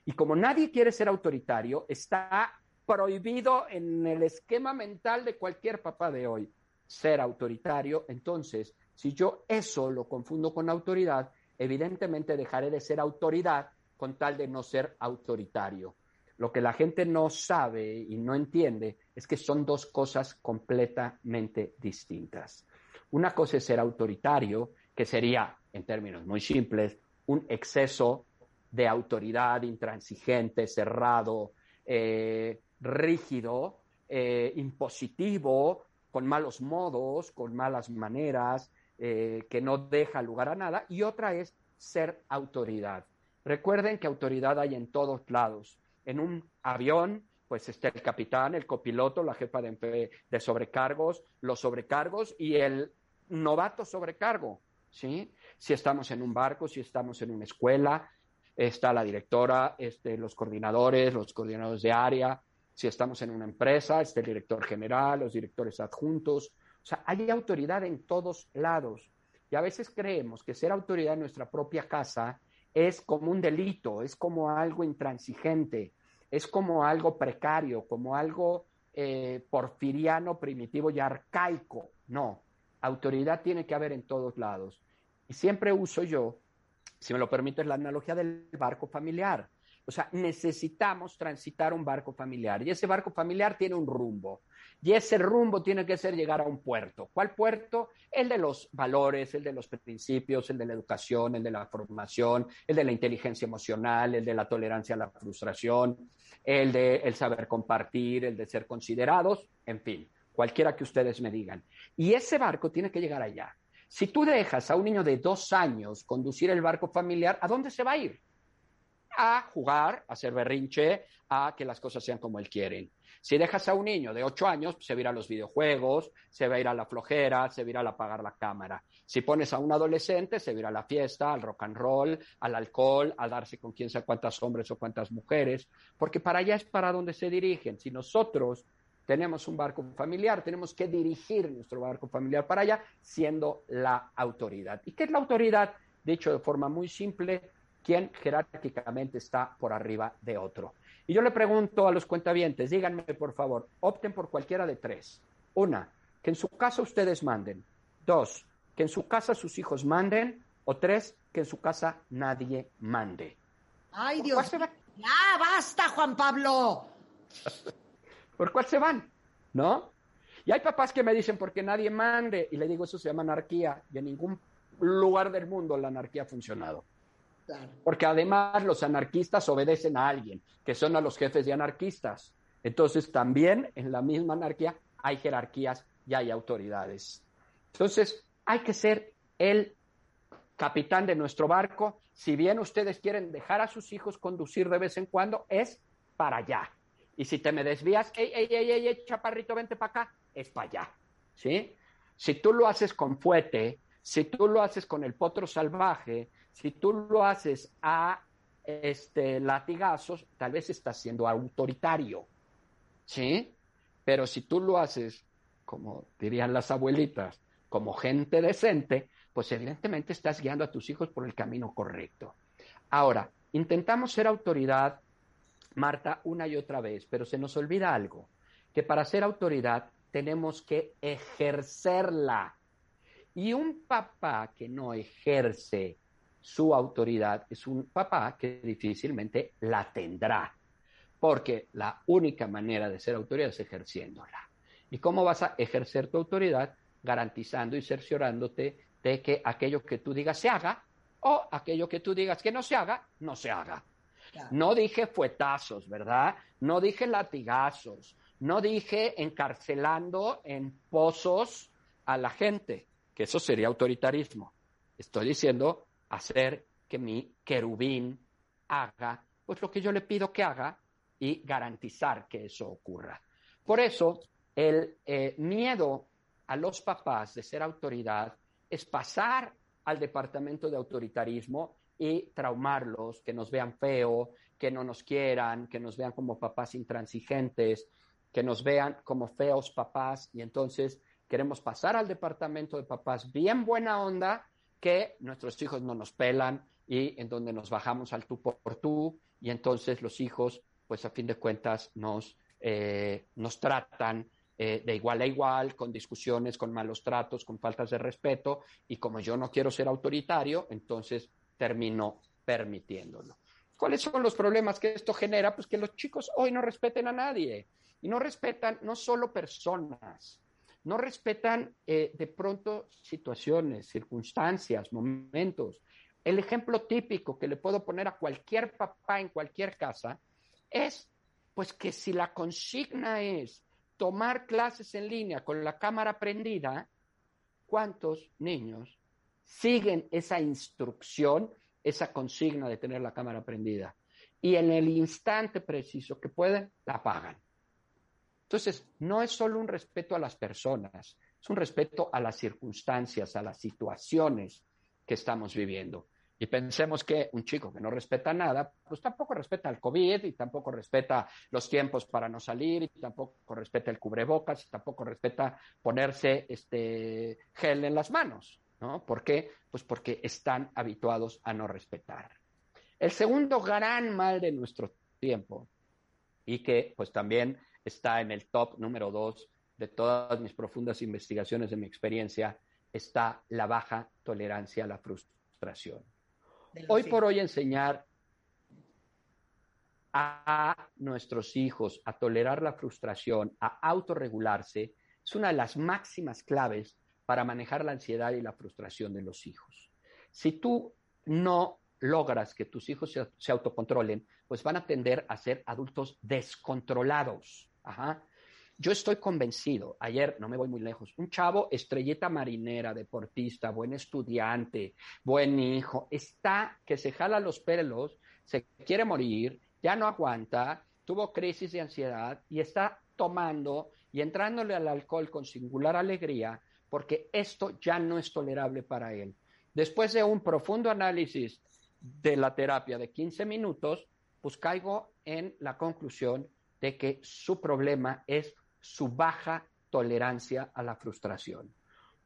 Y 0.04 0.12
como 0.12 0.36
nadie 0.36 0.70
quiere 0.70 0.92
ser 0.92 1.08
autoritario, 1.08 1.86
está 1.88 2.52
prohibido 2.86 3.66
en 3.68 4.06
el 4.06 4.22
esquema 4.22 4.74
mental 4.74 5.24
de 5.24 5.36
cualquier 5.36 5.80
papá 5.80 6.10
de 6.10 6.26
hoy 6.26 6.52
ser 6.86 7.20
autoritario. 7.20 8.04
Entonces, 8.08 8.74
si 8.94 9.14
yo 9.14 9.44
eso 9.48 9.90
lo 9.90 10.08
confundo 10.08 10.52
con 10.52 10.68
autoridad, 10.68 11.30
evidentemente 11.58 12.36
dejaré 12.36 12.70
de 12.70 12.80
ser 12.80 13.00
autoridad 13.00 13.70
con 13.96 14.16
tal 14.16 14.36
de 14.36 14.48
no 14.48 14.62
ser 14.62 14.96
autoritario. 14.98 15.96
Lo 16.36 16.52
que 16.52 16.60
la 16.60 16.72
gente 16.72 17.06
no 17.06 17.30
sabe 17.30 17.94
y 17.94 18.18
no 18.18 18.34
entiende 18.34 18.98
es 19.14 19.26
que 19.26 19.36
son 19.36 19.64
dos 19.64 19.86
cosas 19.86 20.34
completamente 20.34 21.74
distintas. 21.78 22.66
Una 23.12 23.32
cosa 23.32 23.56
es 23.56 23.64
ser 23.64 23.78
autoritario, 23.78 24.72
que 24.94 25.04
sería, 25.04 25.56
en 25.74 25.84
términos 25.84 26.24
muy 26.24 26.40
simples, 26.40 26.96
un 27.26 27.44
exceso 27.48 28.24
de 28.70 28.88
autoridad 28.88 29.62
intransigente, 29.62 30.66
cerrado, 30.66 31.52
eh, 31.84 32.60
rígido, 32.80 33.80
eh, 34.08 34.52
impositivo, 34.56 35.84
con 36.10 36.26
malos 36.26 36.60
modos, 36.60 37.32
con 37.32 37.54
malas 37.54 37.90
maneras, 37.90 38.70
eh, 38.98 39.46
que 39.50 39.60
no 39.60 39.78
deja 39.78 40.22
lugar 40.22 40.48
a 40.48 40.54
nada, 40.54 40.86
y 40.88 41.02
otra 41.02 41.34
es 41.34 41.54
ser 41.76 42.22
autoridad. 42.28 43.04
Recuerden 43.44 43.98
que 43.98 44.06
autoridad 44.06 44.58
hay 44.58 44.76
en 44.76 44.86
todos 44.86 45.28
lados. 45.28 45.76
En 46.04 46.20
un 46.20 46.44
avión, 46.62 47.24
pues 47.48 47.68
está 47.68 47.88
el 47.88 48.00
capitán, 48.00 48.54
el 48.54 48.64
copiloto, 48.64 49.24
la 49.24 49.34
jefa 49.34 49.60
de, 49.60 50.10
de 50.30 50.40
sobrecargos, 50.40 51.24
los 51.40 51.60
sobrecargos 51.60 52.34
y 52.38 52.54
el 52.54 52.92
novato 53.28 53.84
sobrecargo, 53.84 54.60
¿sí? 54.90 55.33
Si 55.58 55.72
estamos 55.72 56.10
en 56.10 56.22
un 56.22 56.34
barco, 56.34 56.68
si 56.68 56.80
estamos 56.80 57.20
en 57.22 57.30
una 57.30 57.44
escuela, 57.44 58.08
está 58.56 58.92
la 58.92 59.02
directora, 59.02 59.74
este, 59.78 60.16
los 60.16 60.34
coordinadores, 60.34 61.12
los 61.14 61.32
coordinadores 61.32 61.82
de 61.82 61.92
área, 61.92 62.40
si 62.74 62.88
estamos 62.88 63.22
en 63.22 63.30
una 63.30 63.44
empresa, 63.44 64.00
está 64.00 64.20
el 64.20 64.26
director 64.26 64.62
general, 64.64 65.20
los 65.20 65.32
directores 65.32 65.78
adjuntos. 65.78 66.52
O 66.82 66.86
sea, 66.86 67.04
hay 67.06 67.30
autoridad 67.30 67.84
en 67.84 68.04
todos 68.04 68.50
lados. 68.52 69.10
Y 69.50 69.56
a 69.56 69.60
veces 69.60 69.90
creemos 69.90 70.42
que 70.42 70.54
ser 70.54 70.72
autoridad 70.72 71.14
en 71.14 71.20
nuestra 71.20 71.48
propia 71.48 71.88
casa 71.88 72.40
es 72.72 73.00
como 73.00 73.30
un 73.30 73.40
delito, 73.40 74.02
es 74.02 74.16
como 74.16 74.50
algo 74.50 74.82
intransigente, 74.82 75.92
es 76.28 76.48
como 76.48 76.84
algo 76.84 77.16
precario, 77.16 77.86
como 77.86 78.16
algo 78.16 78.66
eh, 78.92 79.46
porfiriano, 79.48 80.40
primitivo 80.40 80.90
y 80.90 80.98
arcaico. 80.98 81.92
No, 82.08 82.42
autoridad 82.80 83.42
tiene 83.42 83.64
que 83.64 83.76
haber 83.76 83.92
en 83.92 84.02
todos 84.02 84.36
lados. 84.36 84.82
Y 85.28 85.34
siempre 85.34 85.72
uso 85.72 86.02
yo, 86.02 86.38
si 86.98 87.12
me 87.12 87.18
lo 87.18 87.28
permites, 87.28 87.66
la 87.66 87.74
analogía 87.74 88.14
del 88.14 88.48
barco 88.58 88.86
familiar. 88.86 89.48
O 89.86 89.90
sea, 89.90 90.08
necesitamos 90.12 91.18
transitar 91.18 91.74
un 91.74 91.84
barco 91.84 92.12
familiar 92.14 92.66
y 92.66 92.70
ese 92.70 92.86
barco 92.86 93.10
familiar 93.10 93.58
tiene 93.58 93.74
un 93.74 93.86
rumbo 93.86 94.40
y 94.80 94.92
ese 94.92 95.18
rumbo 95.18 95.62
tiene 95.62 95.84
que 95.84 95.96
ser 95.96 96.16
llegar 96.16 96.40
a 96.40 96.44
un 96.44 96.62
puerto. 96.62 97.10
¿Cuál 97.12 97.34
puerto? 97.34 97.90
El 98.10 98.28
de 98.28 98.38
los 98.38 98.68
valores, 98.72 99.34
el 99.34 99.44
de 99.44 99.52
los 99.52 99.68
principios, 99.68 100.48
el 100.48 100.58
de 100.58 100.66
la 100.66 100.72
educación, 100.72 101.34
el 101.34 101.42
de 101.42 101.50
la 101.50 101.66
formación, 101.66 102.46
el 102.66 102.76
de 102.76 102.84
la 102.84 102.92
inteligencia 102.92 103.46
emocional, 103.46 104.14
el 104.14 104.24
de 104.24 104.34
la 104.34 104.48
tolerancia 104.48 104.94
a 104.94 104.98
la 104.98 105.10
frustración, 105.10 106.10
el 106.42 106.72
de 106.72 106.96
el 106.96 107.14
saber 107.14 107.46
compartir, 107.46 108.24
el 108.24 108.36
de 108.36 108.46
ser 108.46 108.66
considerados, 108.66 109.48
en 109.66 109.80
fin, 109.80 110.08
cualquiera 110.32 110.74
que 110.74 110.84
ustedes 110.84 111.20
me 111.20 111.30
digan. 111.30 111.62
Y 111.96 112.14
ese 112.14 112.38
barco 112.38 112.70
tiene 112.70 112.90
que 112.90 113.00
llegar 113.00 113.22
allá. 113.22 113.54
Si 113.88 114.08
tú 114.08 114.24
dejas 114.24 114.70
a 114.70 114.76
un 114.76 114.84
niño 114.84 115.04
de 115.04 115.18
dos 115.18 115.52
años 115.52 116.04
conducir 116.04 116.50
el 116.50 116.60
barco 116.60 116.88
familiar, 116.88 117.38
¿a 117.40 117.48
dónde 117.48 117.70
se 117.70 117.82
va 117.82 117.92
a 117.92 117.96
ir? 117.96 118.20
a 119.16 119.42
jugar, 119.52 120.04
a 120.08 120.12
hacer 120.12 120.32
berrinche, 120.32 121.06
a 121.28 121.54
que 121.56 121.64
las 121.64 121.80
cosas 121.80 122.04
sean 122.04 122.18
como 122.18 122.38
él 122.38 122.48
quiere. 122.48 122.90
Si 123.20 123.38
dejas 123.38 123.68
a 123.68 123.74
un 123.74 123.86
niño 123.86 124.12
de 124.12 124.22
8 124.22 124.46
años, 124.46 124.76
se 124.80 124.94
va 124.94 124.98
a 124.98 125.00
ir 125.00 125.08
a 125.08 125.12
los 125.12 125.28
videojuegos, 125.28 126.10
se 126.28 126.46
va 126.46 126.56
a 126.56 126.60
ir 126.60 126.68
a 126.68 126.74
la 126.74 126.84
flojera, 126.84 127.48
se 127.48 127.62
va 127.62 127.68
a 127.68 127.70
ir 127.70 127.76
a 127.78 127.88
apagar 127.88 128.22
la 128.22 128.34
cámara. 128.34 128.82
Si 129.06 129.22
pones 129.22 129.52
a 129.54 129.58
un 129.58 129.72
adolescente, 129.72 130.38
se 130.38 130.52
va 130.52 130.56
a 130.56 130.60
ir 130.60 130.66
a 130.66 130.70
la 130.70 130.84
fiesta, 130.84 131.32
al 131.32 131.40
rock 131.40 131.62
and 131.62 131.76
roll, 131.76 132.18
al 132.40 132.54
alcohol, 132.54 133.14
a 133.16 133.28
darse 133.28 133.58
con 133.58 133.72
quién 133.72 133.88
sabe 133.88 134.04
cuántas 134.04 134.42
hombres 134.42 134.70
o 134.70 134.78
cuántas 134.78 135.10
mujeres, 135.10 135.68
porque 135.96 136.20
para 136.20 136.40
allá 136.40 136.56
es 136.56 136.64
para 136.64 136.92
donde 136.92 137.14
se 137.14 137.30
dirigen. 137.30 137.78
Si 137.78 137.90
nosotros 137.90 138.66
tenemos 139.06 139.46
un 139.48 139.56
barco 139.56 139.84
familiar, 139.96 140.42
tenemos 140.42 140.74
que 140.74 140.88
dirigir 140.88 141.50
nuestro 141.50 141.80
barco 141.80 142.06
familiar 142.08 142.46
para 142.46 142.62
allá, 142.62 142.82
siendo 143.02 143.64
la 143.68 144.10
autoridad. 144.16 144.80
¿Y 144.84 144.92
qué 144.92 145.04
es 145.04 145.10
la 145.10 145.18
autoridad? 145.18 145.74
Dicho 146.02 146.32
de 146.32 146.38
forma 146.38 146.68
muy 146.68 146.88
simple, 146.88 147.50
quién 147.82 148.10
jerárquicamente 148.14 149.18
está 149.18 149.54
por 149.58 149.72
arriba 149.72 150.14
de 150.22 150.38
otro. 150.38 150.74
Y 151.06 151.12
yo 151.12 151.20
le 151.20 151.30
pregunto 151.30 151.86
a 151.86 151.92
los 151.92 152.06
cuentavientes, 152.06 152.70
díganme 152.70 153.02
por 153.02 153.34
favor, 153.34 153.68
opten 153.80 154.12
por 154.12 154.30
cualquiera 154.30 154.66
de 154.66 154.76
tres. 154.76 155.20
Una, 155.54 155.90
que 156.22 156.30
en 156.30 156.36
su 156.36 156.48
casa 156.48 156.82
ustedes 156.82 157.22
manden. 157.22 157.62
Dos, 158.06 158.46
que 158.74 158.84
en 158.84 158.88
su 158.88 159.06
casa 159.06 159.34
sus 159.34 159.58
hijos 159.58 159.84
manden. 159.84 160.42
O 160.64 160.78
tres, 160.78 161.14
que 161.30 161.40
en 161.40 161.46
su 161.46 161.60
casa 161.60 161.98
nadie 162.08 162.70
mande. 162.80 163.36
Ay, 163.92 164.22
Dios. 164.22 164.50
Ya, 164.50 165.38
basta, 165.38 165.90
Juan 165.90 166.16
Pablo. 166.16 166.86
¿Por 168.36 168.52
cuál 168.52 168.66
se 168.66 168.78
van? 168.78 169.10
¿No? 169.52 169.92
Y 170.44 170.52
hay 170.52 170.60
papás 170.60 170.92
que 170.92 171.02
me 171.02 171.14
dicen, 171.14 171.38
porque 171.38 171.62
nadie 171.62 171.90
mande. 171.90 172.48
Y 172.50 172.56
le 172.56 172.68
digo, 172.68 172.84
eso 172.84 172.98
se 172.98 173.08
llama 173.08 173.22
anarquía. 173.22 173.82
Y 173.92 173.98
en 173.98 174.04
ningún 174.04 174.38
lugar 174.80 175.30
del 175.30 175.46
mundo 175.46 175.76
la 175.76 175.88
anarquía 175.88 176.22
ha 176.22 176.26
funcionado. 176.26 176.84
Porque 177.82 178.06
además 178.06 178.64
los 178.64 178.82
anarquistas 178.82 179.48
obedecen 179.48 179.96
a 179.96 180.08
alguien, 180.08 180.40
que 180.64 180.74
son 180.74 180.96
a 180.96 181.00
los 181.00 181.16
jefes 181.16 181.44
de 181.44 181.52
anarquistas. 181.52 182.32
Entonces 182.62 183.12
también 183.12 183.70
en 183.74 183.92
la 183.92 184.00
misma 184.00 184.34
anarquía 184.34 184.74
hay 185.02 185.18
jerarquías 185.18 185.84
y 186.06 186.14
hay 186.14 186.30
autoridades. 186.30 187.22
Entonces 187.72 188.24
hay 188.46 188.60
que 188.60 188.72
ser 188.72 189.12
el 189.38 189.74
capitán 190.56 191.06
de 191.06 191.14
nuestro 191.14 191.46
barco. 191.46 192.00
Si 192.14 192.36
bien 192.36 192.58
ustedes 192.58 193.00
quieren 193.00 193.32
dejar 193.32 193.60
a 193.60 193.68
sus 193.68 193.92
hijos 193.92 194.16
conducir 194.16 194.68
de 194.70 194.78
vez 194.78 194.96
en 194.96 195.06
cuando, 195.06 195.44
es 195.48 195.78
para 196.16 196.38
allá. 196.38 196.70
Y 197.16 197.24
si 197.24 197.38
te 197.38 197.52
me 197.52 197.64
desvías, 197.64 198.12
ey, 198.16 198.32
ey, 198.34 198.48
ey, 198.50 198.86
ey, 198.88 199.04
chaparrito, 199.06 199.54
vente 199.54 199.76
para 199.76 199.90
acá, 199.90 200.14
es 200.34 200.50
para 200.50 200.68
allá. 200.68 200.94
¿Sí? 201.34 201.74
Si 202.16 202.34
tú 202.34 202.52
lo 202.52 202.66
haces 202.66 202.94
con 202.94 203.18
fuete, 203.18 203.80
si 204.02 204.24
tú 204.24 204.48
lo 204.48 204.62
haces 204.62 204.86
con 204.86 205.04
el 205.04 205.14
potro 205.14 205.46
salvaje, 205.46 206.30
si 206.52 206.72
tú 206.72 206.92
lo 206.92 207.24
haces 207.24 207.74
a 207.82 208.22
este, 208.64 209.40
latigazos, 209.40 210.26
tal 210.36 210.52
vez 210.52 210.70
estás 210.70 211.00
siendo 211.00 211.28
autoritario, 211.28 212.26
¿sí? 213.04 213.54
Pero 214.04 214.26
si 214.26 214.42
tú 214.42 214.60
lo 214.60 214.78
haces, 214.78 215.24
como 215.64 216.06
dirían 216.18 216.52
las 216.52 216.70
abuelitas, 216.70 217.40
como 217.68 217.92
gente 217.94 218.40
decente, 218.40 219.10
pues 219.32 219.50
evidentemente 219.52 220.12
estás 220.12 220.40
guiando 220.40 220.64
a 220.64 220.70
tus 220.70 220.88
hijos 220.90 221.08
por 221.08 221.26
el 221.26 221.34
camino 221.34 221.74
correcto. 221.74 222.36
Ahora, 222.90 223.30
intentamos 223.52 224.12
ser 224.12 224.26
autoridad, 224.26 225.00
Marta, 225.76 226.20
una 226.24 226.46
y 226.46 226.56
otra 226.56 226.80
vez, 226.80 227.06
pero 227.06 227.24
se 227.24 227.38
nos 227.38 227.56
olvida 227.56 227.94
algo, 227.94 228.28
que 228.72 228.82
para 228.82 229.04
ser 229.04 229.24
autoridad 229.24 229.90
tenemos 230.10 230.62
que 230.62 230.94
ejercerla. 231.00 232.56
Y 233.34 233.52
un 233.52 233.84
papá 233.86 234.52
que 234.56 234.68
no 234.68 234.94
ejerce 234.94 235.98
su 236.40 236.74
autoridad 236.74 237.46
es 237.48 237.66
un 237.66 237.86
papá 237.86 238.36
que 238.38 238.60
difícilmente 238.62 239.54
la 239.60 239.90
tendrá, 239.92 240.54
porque 241.18 241.68
la 241.72 242.02
única 242.06 242.46
manera 242.46 242.88
de 242.88 243.00
ser 243.00 243.14
autoridad 243.14 243.48
es 243.48 243.60
ejerciéndola. 243.60 244.50
¿Y 244.90 244.98
cómo 244.98 245.24
vas 245.24 245.42
a 245.42 245.54
ejercer 245.56 246.08
tu 246.08 246.18
autoridad? 246.18 246.76
Garantizando 247.02 247.76
y 247.76 247.82
cerciorándote 247.82 248.78
de 249.02 249.22
que 249.22 249.42
aquello 249.44 249.82
que 249.84 249.98
tú 249.98 250.14
digas 250.14 250.38
se 250.38 250.48
haga 250.48 250.84
o 251.20 251.48
aquello 251.50 251.88
que 251.88 252.00
tú 252.00 252.14
digas 252.14 252.42
que 252.42 252.52
no 252.52 252.62
se 252.62 252.76
haga, 252.76 253.08
no 253.20 253.34
se 253.34 253.50
haga. 253.50 253.82
No 254.50 254.74
dije 254.74 255.06
fuetazos, 255.06 255.88
¿verdad? 255.88 256.34
No 256.60 256.80
dije 256.80 257.06
latigazos, 257.06 258.16
no 258.40 258.60
dije 258.60 259.20
encarcelando 259.22 260.40
en 260.44 260.78
pozos 260.90 261.70
a 262.06 262.16
la 262.18 262.30
gente, 262.30 262.86
que 263.14 263.24
eso 263.24 263.38
sería 263.38 263.68
autoritarismo. 263.68 264.52
Estoy 264.96 265.28
diciendo 265.28 265.86
hacer 266.10 266.66
que 266.88 266.98
mi 266.98 267.34
querubín 267.44 268.18
haga 268.68 269.24
pues 269.44 269.60
lo 269.60 269.70
que 269.70 269.80
yo 269.80 269.92
le 269.92 270.00
pido 270.00 270.32
que 270.32 270.42
haga 270.42 270.78
y 271.18 271.42
garantizar 271.44 272.26
que 272.28 272.46
eso 272.46 272.68
ocurra. 272.68 273.20
Por 273.64 273.80
eso, 273.80 274.20
el 274.54 274.96
eh, 275.04 275.34
miedo 275.38 276.06
a 276.46 276.56
los 276.56 276.80
papás 276.80 277.34
de 277.34 277.42
ser 277.42 277.62
autoridad 277.62 278.34
es 278.68 278.84
pasar 278.84 279.52
al 279.84 279.98
departamento 279.98 280.70
de 280.70 280.76
autoritarismo 280.76 281.76
y 281.98 282.30
traumarlos, 282.34 283.20
que 283.20 283.32
nos 283.32 283.50
vean 283.50 283.74
feo, 283.74 284.30
que 284.58 284.70
no 284.70 284.84
nos 284.84 285.02
quieran, 285.02 285.66
que 285.66 285.80
nos 285.80 285.96
vean 285.96 286.12
como 286.12 286.38
papás 286.38 286.74
intransigentes, 286.74 287.88
que 288.32 288.42
nos 288.42 288.64
vean 288.64 288.98
como 289.04 289.28
feos 289.28 289.70
papás. 289.70 290.30
Y 290.32 290.42
entonces 290.42 291.00
queremos 291.28 291.60
pasar 291.60 291.96
al 291.96 292.08
departamento 292.08 292.76
de 292.76 292.84
papás 292.84 293.32
bien 293.32 293.64
buena 293.64 294.02
onda 294.02 294.48
que 294.80 295.16
nuestros 295.20 295.60
hijos 295.62 295.82
no 295.82 295.94
nos 295.94 296.12
pelan 296.12 296.64
y 296.86 297.18
en 297.20 297.28
donde 297.28 297.52
nos 297.52 297.70
bajamos 297.70 298.12
al 298.12 298.26
tú 298.26 298.40
por 298.40 298.76
tú. 298.76 299.18
Y 299.40 299.50
entonces 299.50 300.02
los 300.02 300.20
hijos, 300.20 300.62
pues 300.86 301.04
a 301.04 301.10
fin 301.10 301.26
de 301.26 301.36
cuentas, 301.36 301.90
nos, 301.94 302.36
eh, 302.60 303.28
nos 303.36 303.60
tratan 303.60 304.28
eh, 304.56 304.82
de 304.84 304.94
igual 304.94 305.20
a 305.20 305.26
igual, 305.26 305.74
con 305.74 305.90
discusiones, 305.90 306.56
con 306.56 306.72
malos 306.72 307.02
tratos, 307.02 307.44
con 307.44 307.58
faltas 307.58 307.90
de 307.90 307.98
respeto. 307.98 308.60
Y 308.86 308.98
como 308.98 309.20
yo 309.20 309.36
no 309.36 309.50
quiero 309.50 309.70
ser 309.70 309.88
autoritario, 309.88 310.66
entonces 310.70 311.30
termino 311.56 312.20
permitiéndolo. 312.44 313.38
¿Cuáles 313.76 314.02
son 314.02 314.22
los 314.22 314.34
problemas 314.34 314.78
que 314.78 314.94
esto 314.94 315.12
genera? 315.12 315.54
Pues 315.54 315.66
que 315.66 315.78
los 315.78 315.94
chicos 315.96 316.30
hoy 316.36 316.52
no 316.52 316.62
respeten 316.62 317.08
a 317.08 317.12
nadie 317.12 317.68
y 318.00 318.08
no 318.08 318.18
respetan 318.18 318.78
no 318.82 318.94
solo 318.94 319.32
personas, 319.32 320.40
no 320.84 320.96
respetan 320.96 321.74
eh, 321.86 322.12
de 322.14 322.26
pronto 322.26 322.88
situaciones, 323.02 323.88
circunstancias, 323.88 324.92
momentos. 324.92 325.82
El 326.22 326.38
ejemplo 326.38 326.82
típico 326.82 327.38
que 327.38 327.48
le 327.48 327.56
puedo 327.56 327.84
poner 327.84 328.08
a 328.08 328.16
cualquier 328.16 328.76
papá 328.76 329.20
en 329.20 329.28
cualquier 329.28 329.76
casa 329.76 330.20
es 330.70 331.10
pues 331.52 331.72
que 331.72 331.92
si 331.92 332.12
la 332.12 332.32
consigna 332.32 333.22
es 333.22 333.62
tomar 333.96 334.46
clases 334.46 334.94
en 334.94 335.08
línea 335.08 335.44
con 335.44 335.62
la 335.62 335.78
cámara 335.78 336.18
prendida, 336.18 336.88
¿cuántos 337.66 338.30
niños 338.38 338.98
siguen 339.44 340.08
esa 340.10 340.40
instrucción, 340.40 341.52
esa 341.82 342.12
consigna 342.12 342.68
de 342.68 342.78
tener 342.78 343.00
la 343.00 343.14
cámara 343.14 343.44
prendida? 343.44 343.94
Y 344.40 344.56
en 344.56 344.72
el 344.72 344.88
instante 344.88 345.60
preciso 345.60 346.20
que 346.20 346.28
pueden, 346.28 346.70
la 346.84 346.94
apagan. 346.94 347.36
Entonces, 348.42 348.86
no 349.00 349.22
es 349.22 349.30
solo 349.30 349.58
un 349.58 349.68
respeto 349.68 350.14
a 350.14 350.18
las 350.18 350.36
personas, 350.36 351.18
es 351.40 351.50
un 351.50 351.56
respeto 351.56 352.10
a 352.12 352.20
las 352.20 352.36
circunstancias, 352.36 353.36
a 353.36 353.42
las 353.42 353.58
situaciones 353.58 354.62
que 355.06 355.14
estamos 355.14 355.54
viviendo. 355.54 356.08
Y 356.38 356.46
pensemos 356.46 357.04
que 357.04 357.30
un 357.32 357.44
chico 357.44 357.72
que 357.72 357.80
no 357.80 357.90
respeta 357.90 358.34
nada, 358.34 358.70
pues 358.86 359.00
tampoco 359.00 359.34
respeta 359.34 359.70
el 359.70 359.78
COVID 359.78 360.24
y 360.24 360.32
tampoco 360.32 360.70
respeta 360.72 361.28
los 361.50 361.70
tiempos 361.70 362.06
para 362.06 362.28
no 362.28 362.40
salir 362.40 362.82
y 362.82 362.88
tampoco 362.88 363.54
respeta 363.54 363.90
el 363.90 363.98
cubrebocas 363.98 364.64
y 364.66 364.68
tampoco 364.68 365.04
respeta 365.04 365.56
ponerse 365.80 366.44
este 366.48 367.38
gel 367.54 367.84
en 367.84 367.94
las 367.94 368.10
manos, 368.10 368.60
¿no? 368.86 369.04
¿Por 369.04 369.24
qué? 369.24 369.50
Pues 369.70 369.82
porque 369.82 370.20
están 370.22 370.70
habituados 370.74 371.40
a 371.44 371.52
no 371.52 371.66
respetar. 371.66 372.30
El 372.98 373.10
segundo 373.10 373.60
gran 373.60 374.14
mal 374.14 374.40
de 374.40 374.52
nuestro 374.52 374.94
tiempo 375.18 375.68
y 376.44 376.62
que 376.62 376.94
pues 376.96 377.12
también 377.12 377.58
está 377.84 378.20
en 378.20 378.30
el 378.30 378.46
top 378.46 378.78
número 378.78 379.10
dos 379.10 379.48
de 379.76 379.88
todas 379.88 380.40
mis 380.40 380.52
profundas 380.52 381.02
investigaciones 381.02 381.70
de 381.70 381.76
mi 381.76 381.86
experiencia, 381.86 382.58
está 382.92 383.42
la 383.48 383.66
baja 383.66 384.08
tolerancia 384.22 384.84
a 384.84 384.86
la 384.86 384.98
frustración. 384.98 386.04
Hoy 386.88 387.02
por 387.04 387.24
hoy 387.24 387.40
enseñar 387.40 388.06
a 390.12 390.90
nuestros 390.96 391.56
hijos 391.56 392.00
a 392.04 392.16
tolerar 392.16 392.62
la 392.62 392.74
frustración, 392.74 393.56
a 393.60 393.88
autorregularse, 393.88 394.94
es 395.24 395.34
una 395.34 395.48
de 395.48 395.54
las 395.54 395.76
máximas 395.76 396.42
claves 396.42 396.96
para 397.26 397.44
manejar 397.44 397.84
la 397.84 397.92
ansiedad 397.92 398.32
y 398.32 398.40
la 398.40 398.52
frustración 398.52 399.12
de 399.12 399.22
los 399.22 399.46
hijos. 399.46 399.90
Si 400.30 400.52
tú 400.52 400.94
no 401.26 401.80
logras 402.00 402.54
que 402.54 402.66
tus 402.66 402.88
hijos 402.88 403.12
se, 403.12 403.52
autocontrolen, 403.52 404.26
pues 404.46 404.62
van 404.62 404.76
a 404.76 404.86
tender 404.86 405.24
a 405.28 405.36
ser 405.36 405.62
adultos 405.66 406.18
descontrolados. 406.20 407.70
Ajá. 407.82 408.22
Yo 408.76 408.90
estoy 408.90 409.16
convencido, 409.16 409.96
ayer 410.00 410.36
no 410.40 410.48
me 410.48 410.56
voy 410.56 410.68
muy 410.68 410.80
lejos, 410.80 411.14
un 411.16 411.30
chavo 411.30 411.68
estrelleta 411.70 412.28
marinera, 412.28 412.92
deportista, 412.92 413.70
buen 413.70 413.92
estudiante, 413.92 414.96
buen 415.22 415.60
hijo, 415.60 416.08
está 416.10 416.80
que 416.84 416.96
se 416.96 417.12
jala 417.12 417.38
los 417.38 417.60
pelos, 417.60 418.18
se 418.42 418.66
quiere 418.84 419.04
morir, 419.04 419.60
ya 419.80 419.94
no 419.94 420.08
aguanta, 420.08 420.84
tuvo 421.04 421.32
crisis 421.32 421.70
de 421.70 421.82
ansiedad 421.82 422.42
y 422.50 422.58
está 422.58 423.00
tomando 423.14 423.92
y 424.10 424.20
entrándole 424.20 424.74
al 424.74 424.88
alcohol 424.88 425.30
con 425.30 425.44
singular 425.44 425.94
alegría 425.94 426.60
porque 426.94 427.28
esto 427.32 427.76
ya 427.80 427.98
no 427.98 428.18
es 428.18 428.32
tolerable 428.32 428.84
para 428.84 429.12
él. 429.12 429.34
Después 429.74 430.12
de 430.12 430.22
un 430.22 430.38
profundo 430.44 430.92
análisis 430.92 431.60
de 432.00 432.36
la 432.36 432.54
terapia 432.54 432.98
de 432.98 433.10
15 433.10 433.44
minutos, 433.46 434.06
pues 434.40 434.56
caigo 434.56 435.10
en 435.24 435.56
la 435.58 435.76
conclusión 435.76 436.46
de 436.80 436.96
que 436.96 437.18
su 437.20 437.60
problema 437.60 438.22
es 438.28 438.54
su 438.78 439.08
baja 439.08 439.66
tolerancia 439.90 440.70
a 440.72 440.84
la 440.84 440.94
frustración. 440.94 441.74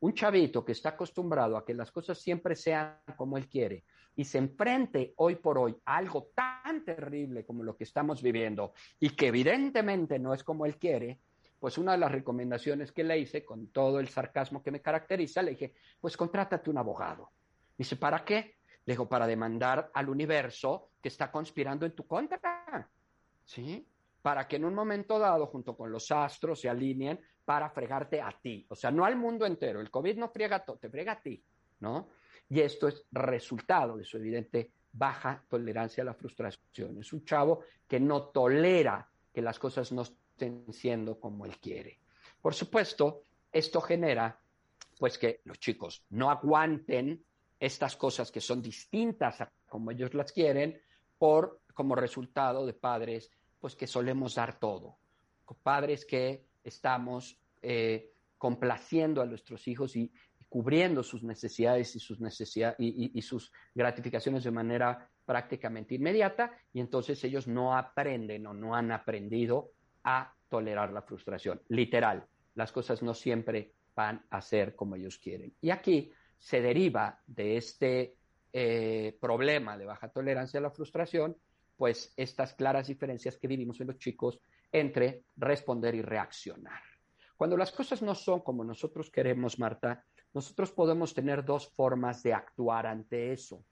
Un 0.00 0.12
chavito 0.12 0.62
que 0.66 0.72
está 0.72 0.90
acostumbrado 0.90 1.56
a 1.56 1.64
que 1.64 1.72
las 1.72 1.90
cosas 1.90 2.18
siempre 2.18 2.54
sean 2.54 2.98
como 3.16 3.38
él 3.38 3.48
quiere 3.48 3.84
y 4.16 4.26
se 4.26 4.36
enfrente 4.36 5.14
hoy 5.16 5.36
por 5.36 5.56
hoy 5.56 5.74
a 5.86 5.96
algo 5.96 6.30
tan 6.34 6.84
terrible 6.84 7.46
como 7.46 7.62
lo 7.62 7.74
que 7.74 7.84
estamos 7.84 8.20
viviendo 8.20 8.74
y 9.00 9.16
que 9.16 9.28
evidentemente 9.28 10.18
no 10.18 10.34
es 10.34 10.44
como 10.44 10.66
él 10.66 10.76
quiere, 10.76 11.20
pues 11.58 11.78
una 11.78 11.92
de 11.92 11.98
las 11.98 12.12
recomendaciones 12.12 12.92
que 12.92 13.04
le 13.04 13.18
hice, 13.18 13.44
con 13.44 13.68
todo 13.68 14.00
el 14.00 14.08
sarcasmo 14.08 14.62
que 14.62 14.70
me 14.70 14.80
caracteriza, 14.80 15.42
le 15.42 15.52
dije, 15.52 15.74
pues 16.00 16.16
contrátate 16.16 16.70
un 16.70 16.78
abogado. 16.78 17.30
Dice, 17.76 17.96
¿para 17.96 18.24
qué? 18.24 18.56
Le 18.84 18.94
digo, 18.94 19.08
para 19.08 19.26
demandar 19.26 19.90
al 19.92 20.08
universo 20.08 20.90
que 21.00 21.08
está 21.08 21.30
conspirando 21.30 21.84
en 21.84 21.92
tu 21.92 22.06
contra. 22.06 22.88
¿Sí? 23.44 23.86
para 24.22 24.46
que 24.46 24.56
en 24.56 24.64
un 24.64 24.74
momento 24.74 25.18
dado, 25.18 25.46
junto 25.46 25.76
con 25.76 25.90
los 25.90 26.10
astros, 26.10 26.60
se 26.60 26.68
alineen 26.68 27.20
para 27.44 27.70
fregarte 27.70 28.20
a 28.20 28.30
ti. 28.30 28.66
O 28.68 28.74
sea, 28.74 28.90
no 28.90 29.04
al 29.04 29.16
mundo 29.16 29.46
entero. 29.46 29.80
El 29.80 29.90
COVID 29.90 30.18
no 30.18 30.28
friega 30.28 30.64
todo, 30.64 30.76
te 30.76 30.90
frega 30.90 31.12
a 31.12 31.22
ti, 31.22 31.42
¿no? 31.80 32.10
Y 32.48 32.60
esto 32.60 32.88
es 32.88 33.06
resultado 33.10 33.96
de 33.96 34.04
su 34.04 34.16
evidente 34.16 34.72
baja 34.92 35.44
tolerancia 35.48 36.02
a 36.02 36.06
la 36.06 36.14
frustración. 36.14 36.98
Es 36.98 37.12
un 37.12 37.24
chavo 37.24 37.60
que 37.86 38.00
no 38.00 38.24
tolera 38.24 39.08
que 39.32 39.42
las 39.42 39.58
cosas 39.58 39.92
no 39.92 40.02
siendo 40.70 41.18
como 41.18 41.46
él 41.46 41.58
quiere. 41.58 41.98
Por 42.40 42.54
supuesto, 42.54 43.22
esto 43.52 43.80
genera 43.80 44.40
pues 44.98 45.18
que 45.18 45.40
los 45.44 45.58
chicos 45.58 46.04
no 46.10 46.30
aguanten 46.30 47.24
estas 47.58 47.96
cosas 47.96 48.30
que 48.30 48.40
son 48.40 48.62
distintas 48.62 49.40
a 49.40 49.52
como 49.68 49.90
ellos 49.90 50.14
las 50.14 50.32
quieren 50.32 50.80
por 51.18 51.60
como 51.74 51.94
resultado 51.94 52.66
de 52.66 52.72
padres 52.72 53.30
pues 53.60 53.74
que 53.74 53.86
solemos 53.86 54.34
dar 54.34 54.58
todo. 54.58 54.98
Padres 55.62 56.04
que 56.04 56.44
estamos 56.62 57.40
eh, 57.62 58.12
complaciendo 58.36 59.22
a 59.22 59.26
nuestros 59.26 59.66
hijos 59.66 59.96
y, 59.96 60.12
cubriendo 60.48 61.02
sus 61.02 61.22
necesidades 61.22 61.94
y 61.94 62.00
sus, 62.00 62.20
necesidades 62.20 62.76
y, 62.78 63.20
sus 63.22 63.52
gratificaciones 63.74 64.44
de 64.44 64.50
manera 64.50 65.10
prácticamente 65.24 65.94
inmediata 65.94 66.52
y 66.72 66.80
entonces 66.80 67.22
ellos 67.24 67.46
no 67.46 67.76
aprenden 67.76 68.46
o 68.46 68.54
no 68.54 68.74
han 68.74 68.90
aprendido 68.90 69.72
a 70.04 70.32
tolerar 70.48 70.92
la 70.92 71.02
frustración. 71.02 71.60
Literal, 71.68 72.24
las 72.54 72.72
cosas 72.72 73.02
no 73.02 73.14
siempre 73.14 73.72
van 73.94 74.24
a 74.30 74.40
ser 74.40 74.74
como 74.74 74.96
ellos 74.96 75.18
quieren. 75.18 75.54
Y 75.60 75.70
aquí 75.70 76.12
se 76.38 76.60
deriva 76.60 77.20
de 77.26 77.56
este 77.56 78.16
eh, 78.52 79.16
problema 79.20 79.76
de 79.76 79.84
baja 79.84 80.08
tolerancia 80.08 80.58
a 80.58 80.62
la 80.62 80.70
frustración 80.70 81.36
pues 81.78 82.12
estas 82.16 82.54
claras 82.54 82.88
diferencias 82.88 83.38
que 83.38 83.46
vivimos 83.46 83.80
en 83.80 83.86
los 83.86 83.98
chicos 83.98 84.40
entre 84.72 85.22
responder 85.36 85.94
y 85.94 86.02
reaccionar. 86.02 86.82
Cuando 87.36 87.56
las 87.56 87.70
cosas 87.70 88.02
no 88.02 88.16
son 88.16 88.40
como 88.40 88.64
nosotros 88.64 89.10
queremos, 89.10 89.60
Marta, 89.60 90.04
nosotros 90.34 90.72
podemos 90.72 91.14
tener 91.14 91.44
dos 91.44 91.68
formas 91.68 92.22
de 92.24 92.34
actuar 92.34 92.86
ante 92.86 93.32
eso. 93.32 93.64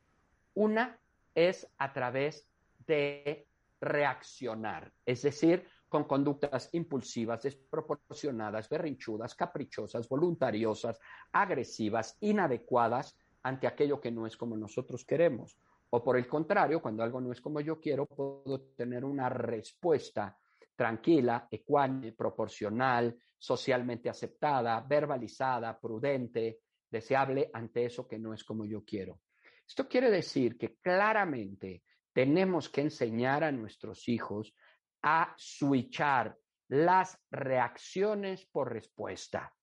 Una 0.54 0.98
es 1.34 1.68
a 1.76 1.92
través 1.92 2.48
de 2.86 3.48
reaccionar, 3.80 4.92
es 5.04 5.22
decir, 5.22 5.66
con 5.88 6.04
conductas 6.04 6.68
impulsivas, 6.72 7.42
desproporcionadas, 7.42 8.68
berrinchudas, 8.68 9.34
caprichosas, 9.34 10.08
voluntariosas, 10.08 10.98
agresivas, 11.32 12.16
inadecuadas 12.20 13.16
ante 13.42 13.66
aquello 13.66 14.00
que 14.00 14.10
no 14.10 14.26
es 14.26 14.36
como 14.36 14.56
nosotros 14.56 15.04
queremos. 15.04 15.56
O 15.90 16.02
por 16.02 16.16
el 16.16 16.26
contrario, 16.26 16.82
cuando 16.82 17.02
algo 17.02 17.20
no 17.20 17.30
es 17.30 17.40
como 17.40 17.60
yo 17.60 17.80
quiero, 17.80 18.06
puedo 18.06 18.60
tener 18.76 19.04
una 19.04 19.28
respuesta 19.28 20.36
tranquila, 20.74 21.46
ecuánime, 21.50 22.12
proporcional, 22.12 23.16
socialmente 23.38 24.10
aceptada, 24.10 24.80
verbalizada, 24.80 25.78
prudente, 25.78 26.60
deseable 26.90 27.50
ante 27.52 27.84
eso 27.86 28.06
que 28.06 28.18
no 28.18 28.34
es 28.34 28.42
como 28.44 28.64
yo 28.64 28.84
quiero. 28.84 29.20
Esto 29.66 29.88
quiere 29.88 30.10
decir 30.10 30.58
que 30.58 30.76
claramente 30.76 31.82
tenemos 32.12 32.68
que 32.68 32.82
enseñar 32.82 33.44
a 33.44 33.52
nuestros 33.52 34.08
hijos 34.08 34.54
a 35.08 35.32
switchar 35.38 36.36
las 36.68 37.16
reacciones 37.30 38.44
por 38.46 38.72
respuesta. 38.72 39.54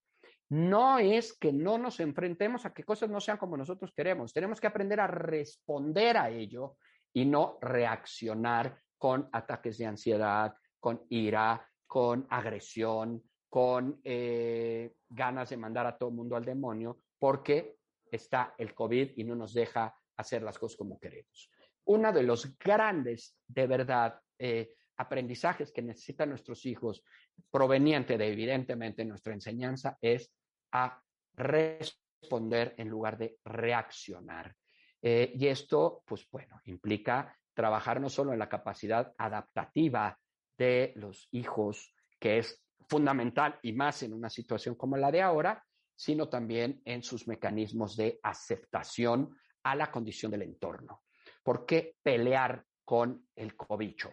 No 0.50 1.00
es 1.00 1.38
que 1.38 1.52
no 1.52 1.78
nos 1.78 2.00
enfrentemos 2.00 2.66
a 2.66 2.74
que 2.74 2.86
cosas 2.86 3.10
no 3.10 3.20
sean 3.20 3.38
como 3.38 3.58
nosotros 3.58 3.92
queremos. 3.94 4.32
Tenemos 4.32 4.62
que 4.62 4.68
aprender 4.68 5.02
a 5.02 5.08
responder 5.08 6.16
a 6.16 6.30
ello 6.30 6.78
y 7.12 7.26
no 7.26 7.58
reaccionar 7.62 8.80
con 8.98 9.28
ataques 9.34 9.78
de 9.78 9.86
ansiedad, 9.86 10.56
con 10.80 11.06
ira, 11.10 11.70
con 11.86 12.26
agresión, 12.30 13.22
con 13.50 14.00
eh, 14.02 14.94
ganas 15.10 15.50
de 15.50 15.58
mandar 15.58 15.88
a 15.88 15.98
todo 15.98 16.10
el 16.10 16.16
mundo 16.16 16.38
al 16.38 16.46
demonio, 16.46 17.00
porque 17.20 17.76
está 18.10 18.56
el 18.58 18.74
COVID 18.74 19.12
y 19.18 19.26
no 19.26 19.36
nos 19.36 19.54
deja 19.54 19.94
hacer 20.16 20.42
las 20.42 20.58
cosas 20.58 20.78
como 20.78 21.00
queremos. 21.02 21.52
Uno 21.86 22.14
de 22.14 22.24
los 22.24 22.58
grandes, 22.58 23.36
de 23.46 23.68
verdad, 23.68 24.18
eh, 24.40 24.74
aprendizajes 24.98 25.72
que 25.72 25.82
necesitan 25.82 26.30
nuestros 26.30 26.66
hijos, 26.66 27.04
proveniente 27.52 28.18
de 28.18 28.32
evidentemente 28.32 29.06
nuestra 29.06 29.34
enseñanza, 29.34 29.98
es 30.02 30.32
a 30.72 31.02
responder 31.36 32.76
en 32.78 32.90
lugar 32.90 33.18
de 33.18 33.38
reaccionar. 33.44 34.56
Eh, 35.02 35.34
y 35.36 35.48
esto, 35.48 36.04
pues 36.06 36.28
bueno, 36.32 36.62
implica 36.66 37.38
trabajar 37.54 38.00
no 38.00 38.10
solo 38.10 38.34
en 38.34 38.40
la 38.40 38.50
capacidad 38.50 39.14
adaptativa 39.18 40.18
de 40.58 40.94
los 40.96 41.28
hijos, 41.32 41.94
que 42.20 42.40
es 42.40 42.64
fundamental 42.88 43.60
y 43.62 43.74
más 43.74 44.04
en 44.04 44.14
una 44.14 44.30
situación 44.30 44.76
como 44.76 44.98
la 44.98 45.12
de 45.12 45.22
ahora, 45.22 45.64
sino 45.96 46.30
también 46.30 46.82
en 46.86 47.04
sus 47.04 47.28
mecanismos 47.28 47.96
de 47.96 48.20
aceptación 48.24 49.38
a 49.64 49.76
la 49.76 49.92
condición 49.92 50.32
del 50.32 50.44
entorno. 50.44 51.04
¿Por 51.44 51.66
qué 51.66 51.98
pelear 52.02 52.66
con 52.84 53.28
el 53.36 53.56
cobicho? 53.56 54.12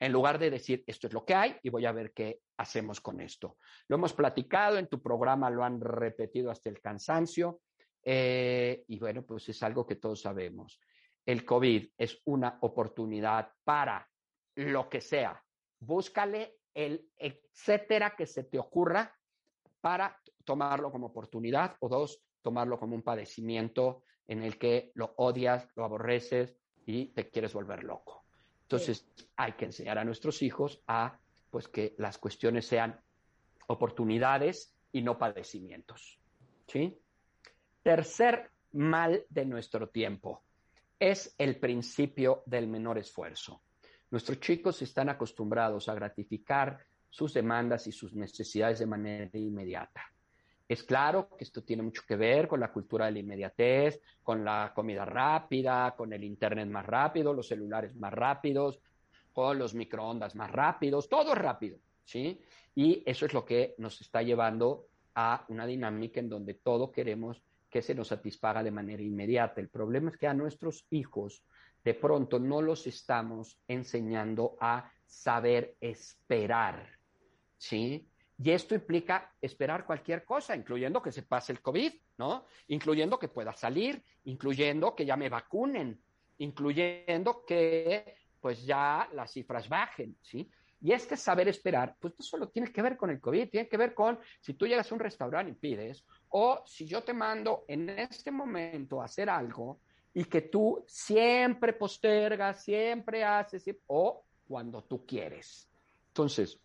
En 0.00 0.12
lugar 0.12 0.38
de 0.38 0.50
decir, 0.50 0.84
esto 0.86 1.08
es 1.08 1.12
lo 1.12 1.24
que 1.24 1.34
hay 1.34 1.56
y 1.62 1.70
voy 1.70 1.84
a 1.84 1.92
ver 1.92 2.12
qué 2.12 2.40
hacemos 2.56 3.00
con 3.00 3.20
esto. 3.20 3.58
Lo 3.88 3.96
hemos 3.96 4.12
platicado 4.12 4.78
en 4.78 4.86
tu 4.86 5.02
programa, 5.02 5.50
lo 5.50 5.64
han 5.64 5.80
repetido 5.80 6.50
hasta 6.50 6.68
el 6.68 6.80
cansancio 6.80 7.60
eh, 8.04 8.84
y 8.86 8.98
bueno, 8.98 9.22
pues 9.22 9.48
es 9.48 9.62
algo 9.62 9.86
que 9.86 9.96
todos 9.96 10.20
sabemos. 10.20 10.80
El 11.26 11.44
COVID 11.44 11.90
es 11.98 12.22
una 12.26 12.58
oportunidad 12.62 13.52
para 13.64 14.08
lo 14.54 14.88
que 14.88 15.00
sea. 15.00 15.42
Búscale 15.80 16.58
el 16.74 17.10
etcétera 17.16 18.14
que 18.16 18.26
se 18.26 18.44
te 18.44 18.58
ocurra 18.58 19.14
para 19.80 20.16
tomarlo 20.44 20.90
como 20.92 21.08
oportunidad 21.08 21.76
o 21.80 21.88
dos, 21.88 22.22
tomarlo 22.40 22.78
como 22.78 22.94
un 22.94 23.02
padecimiento 23.02 24.04
en 24.26 24.42
el 24.42 24.58
que 24.58 24.92
lo 24.94 25.14
odias, 25.16 25.68
lo 25.74 25.84
aborreces 25.84 26.56
y 26.86 27.12
te 27.14 27.30
quieres 27.30 27.52
volver 27.52 27.84
loco. 27.84 28.17
Entonces, 28.68 29.06
hay 29.34 29.52
que 29.52 29.64
enseñar 29.64 29.96
a 29.96 30.04
nuestros 30.04 30.42
hijos 30.42 30.82
a 30.86 31.18
pues 31.48 31.68
que 31.68 31.94
las 31.96 32.18
cuestiones 32.18 32.66
sean 32.66 33.00
oportunidades 33.66 34.74
y 34.92 35.00
no 35.00 35.16
padecimientos. 35.16 36.18
¿Sí? 36.66 37.00
Tercer 37.82 38.50
mal 38.72 39.24
de 39.30 39.46
nuestro 39.46 39.88
tiempo 39.88 40.42
es 40.98 41.34
el 41.38 41.58
principio 41.58 42.42
del 42.44 42.68
menor 42.68 42.98
esfuerzo. 42.98 43.62
Nuestros 44.10 44.38
chicos 44.38 44.82
están 44.82 45.08
acostumbrados 45.08 45.88
a 45.88 45.94
gratificar 45.94 46.78
sus 47.08 47.32
demandas 47.32 47.86
y 47.86 47.92
sus 47.92 48.12
necesidades 48.12 48.80
de 48.80 48.86
manera 48.86 49.30
inmediata. 49.32 50.02
Es 50.68 50.82
claro 50.82 51.30
que 51.36 51.44
esto 51.44 51.62
tiene 51.62 51.82
mucho 51.82 52.02
que 52.06 52.16
ver 52.16 52.46
con 52.46 52.60
la 52.60 52.70
cultura 52.70 53.06
de 53.06 53.12
la 53.12 53.18
inmediatez, 53.20 54.02
con 54.22 54.44
la 54.44 54.72
comida 54.74 55.06
rápida, 55.06 55.94
con 55.96 56.12
el 56.12 56.22
Internet 56.22 56.68
más 56.68 56.84
rápido, 56.84 57.32
los 57.32 57.48
celulares 57.48 57.96
más 57.96 58.12
rápidos, 58.12 58.78
con 59.32 59.58
los 59.58 59.74
microondas 59.74 60.34
más 60.34 60.50
rápidos, 60.50 61.08
todo 61.08 61.32
es 61.32 61.38
rápido, 61.38 61.78
¿sí? 62.04 62.40
Y 62.74 63.02
eso 63.06 63.24
es 63.24 63.32
lo 63.32 63.44
que 63.44 63.74
nos 63.78 64.00
está 64.00 64.20
llevando 64.20 64.88
a 65.14 65.44
una 65.48 65.66
dinámica 65.66 66.20
en 66.20 66.28
donde 66.28 66.54
todo 66.54 66.92
queremos 66.92 67.42
que 67.70 67.80
se 67.80 67.94
nos 67.94 68.08
satisfaga 68.08 68.62
de 68.62 68.70
manera 68.70 69.02
inmediata. 69.02 69.60
El 69.60 69.68
problema 69.68 70.10
es 70.10 70.16
que 70.16 70.26
a 70.26 70.34
nuestros 70.34 70.86
hijos 70.90 71.44
de 71.82 71.94
pronto 71.94 72.38
no 72.38 72.60
los 72.60 72.86
estamos 72.86 73.58
enseñando 73.68 74.56
a 74.60 74.92
saber 75.06 75.76
esperar, 75.80 76.98
¿sí? 77.56 78.06
Y 78.40 78.50
esto 78.52 78.74
implica 78.74 79.34
esperar 79.40 79.84
cualquier 79.84 80.24
cosa, 80.24 80.54
incluyendo 80.54 81.02
que 81.02 81.10
se 81.10 81.24
pase 81.24 81.52
el 81.52 81.60
COVID, 81.60 81.92
¿no? 82.18 82.46
Incluyendo 82.68 83.18
que 83.18 83.28
pueda 83.28 83.52
salir, 83.52 84.02
incluyendo 84.24 84.94
que 84.94 85.04
ya 85.04 85.16
me 85.16 85.28
vacunen, 85.28 86.00
incluyendo 86.38 87.44
que 87.44 88.14
pues 88.40 88.64
ya 88.64 89.08
las 89.12 89.32
cifras 89.32 89.68
bajen, 89.68 90.16
¿sí? 90.22 90.48
Y 90.80 90.92
este 90.92 91.16
saber 91.16 91.48
esperar, 91.48 91.96
pues 91.98 92.14
no 92.16 92.24
solo 92.24 92.48
tiene 92.48 92.72
que 92.72 92.80
ver 92.80 92.96
con 92.96 93.10
el 93.10 93.20
COVID, 93.20 93.50
tiene 93.50 93.68
que 93.68 93.76
ver 93.76 93.94
con 93.94 94.20
si 94.40 94.54
tú 94.54 94.66
llegas 94.66 94.90
a 94.90 94.94
un 94.94 95.00
restaurante 95.00 95.50
y 95.50 95.54
pides, 95.56 96.04
o 96.28 96.62
si 96.64 96.86
yo 96.86 97.02
te 97.02 97.12
mando 97.12 97.64
en 97.66 97.88
este 97.90 98.30
momento 98.30 99.02
a 99.02 99.06
hacer 99.06 99.28
algo 99.28 99.80
y 100.14 100.24
que 100.24 100.42
tú 100.42 100.84
siempre 100.86 101.72
postergas, 101.72 102.62
siempre 102.62 103.24
haces, 103.24 103.64
o 103.88 104.24
cuando 104.46 104.84
tú 104.84 105.04
quieres. 105.04 105.68
Entonces, 106.08 106.60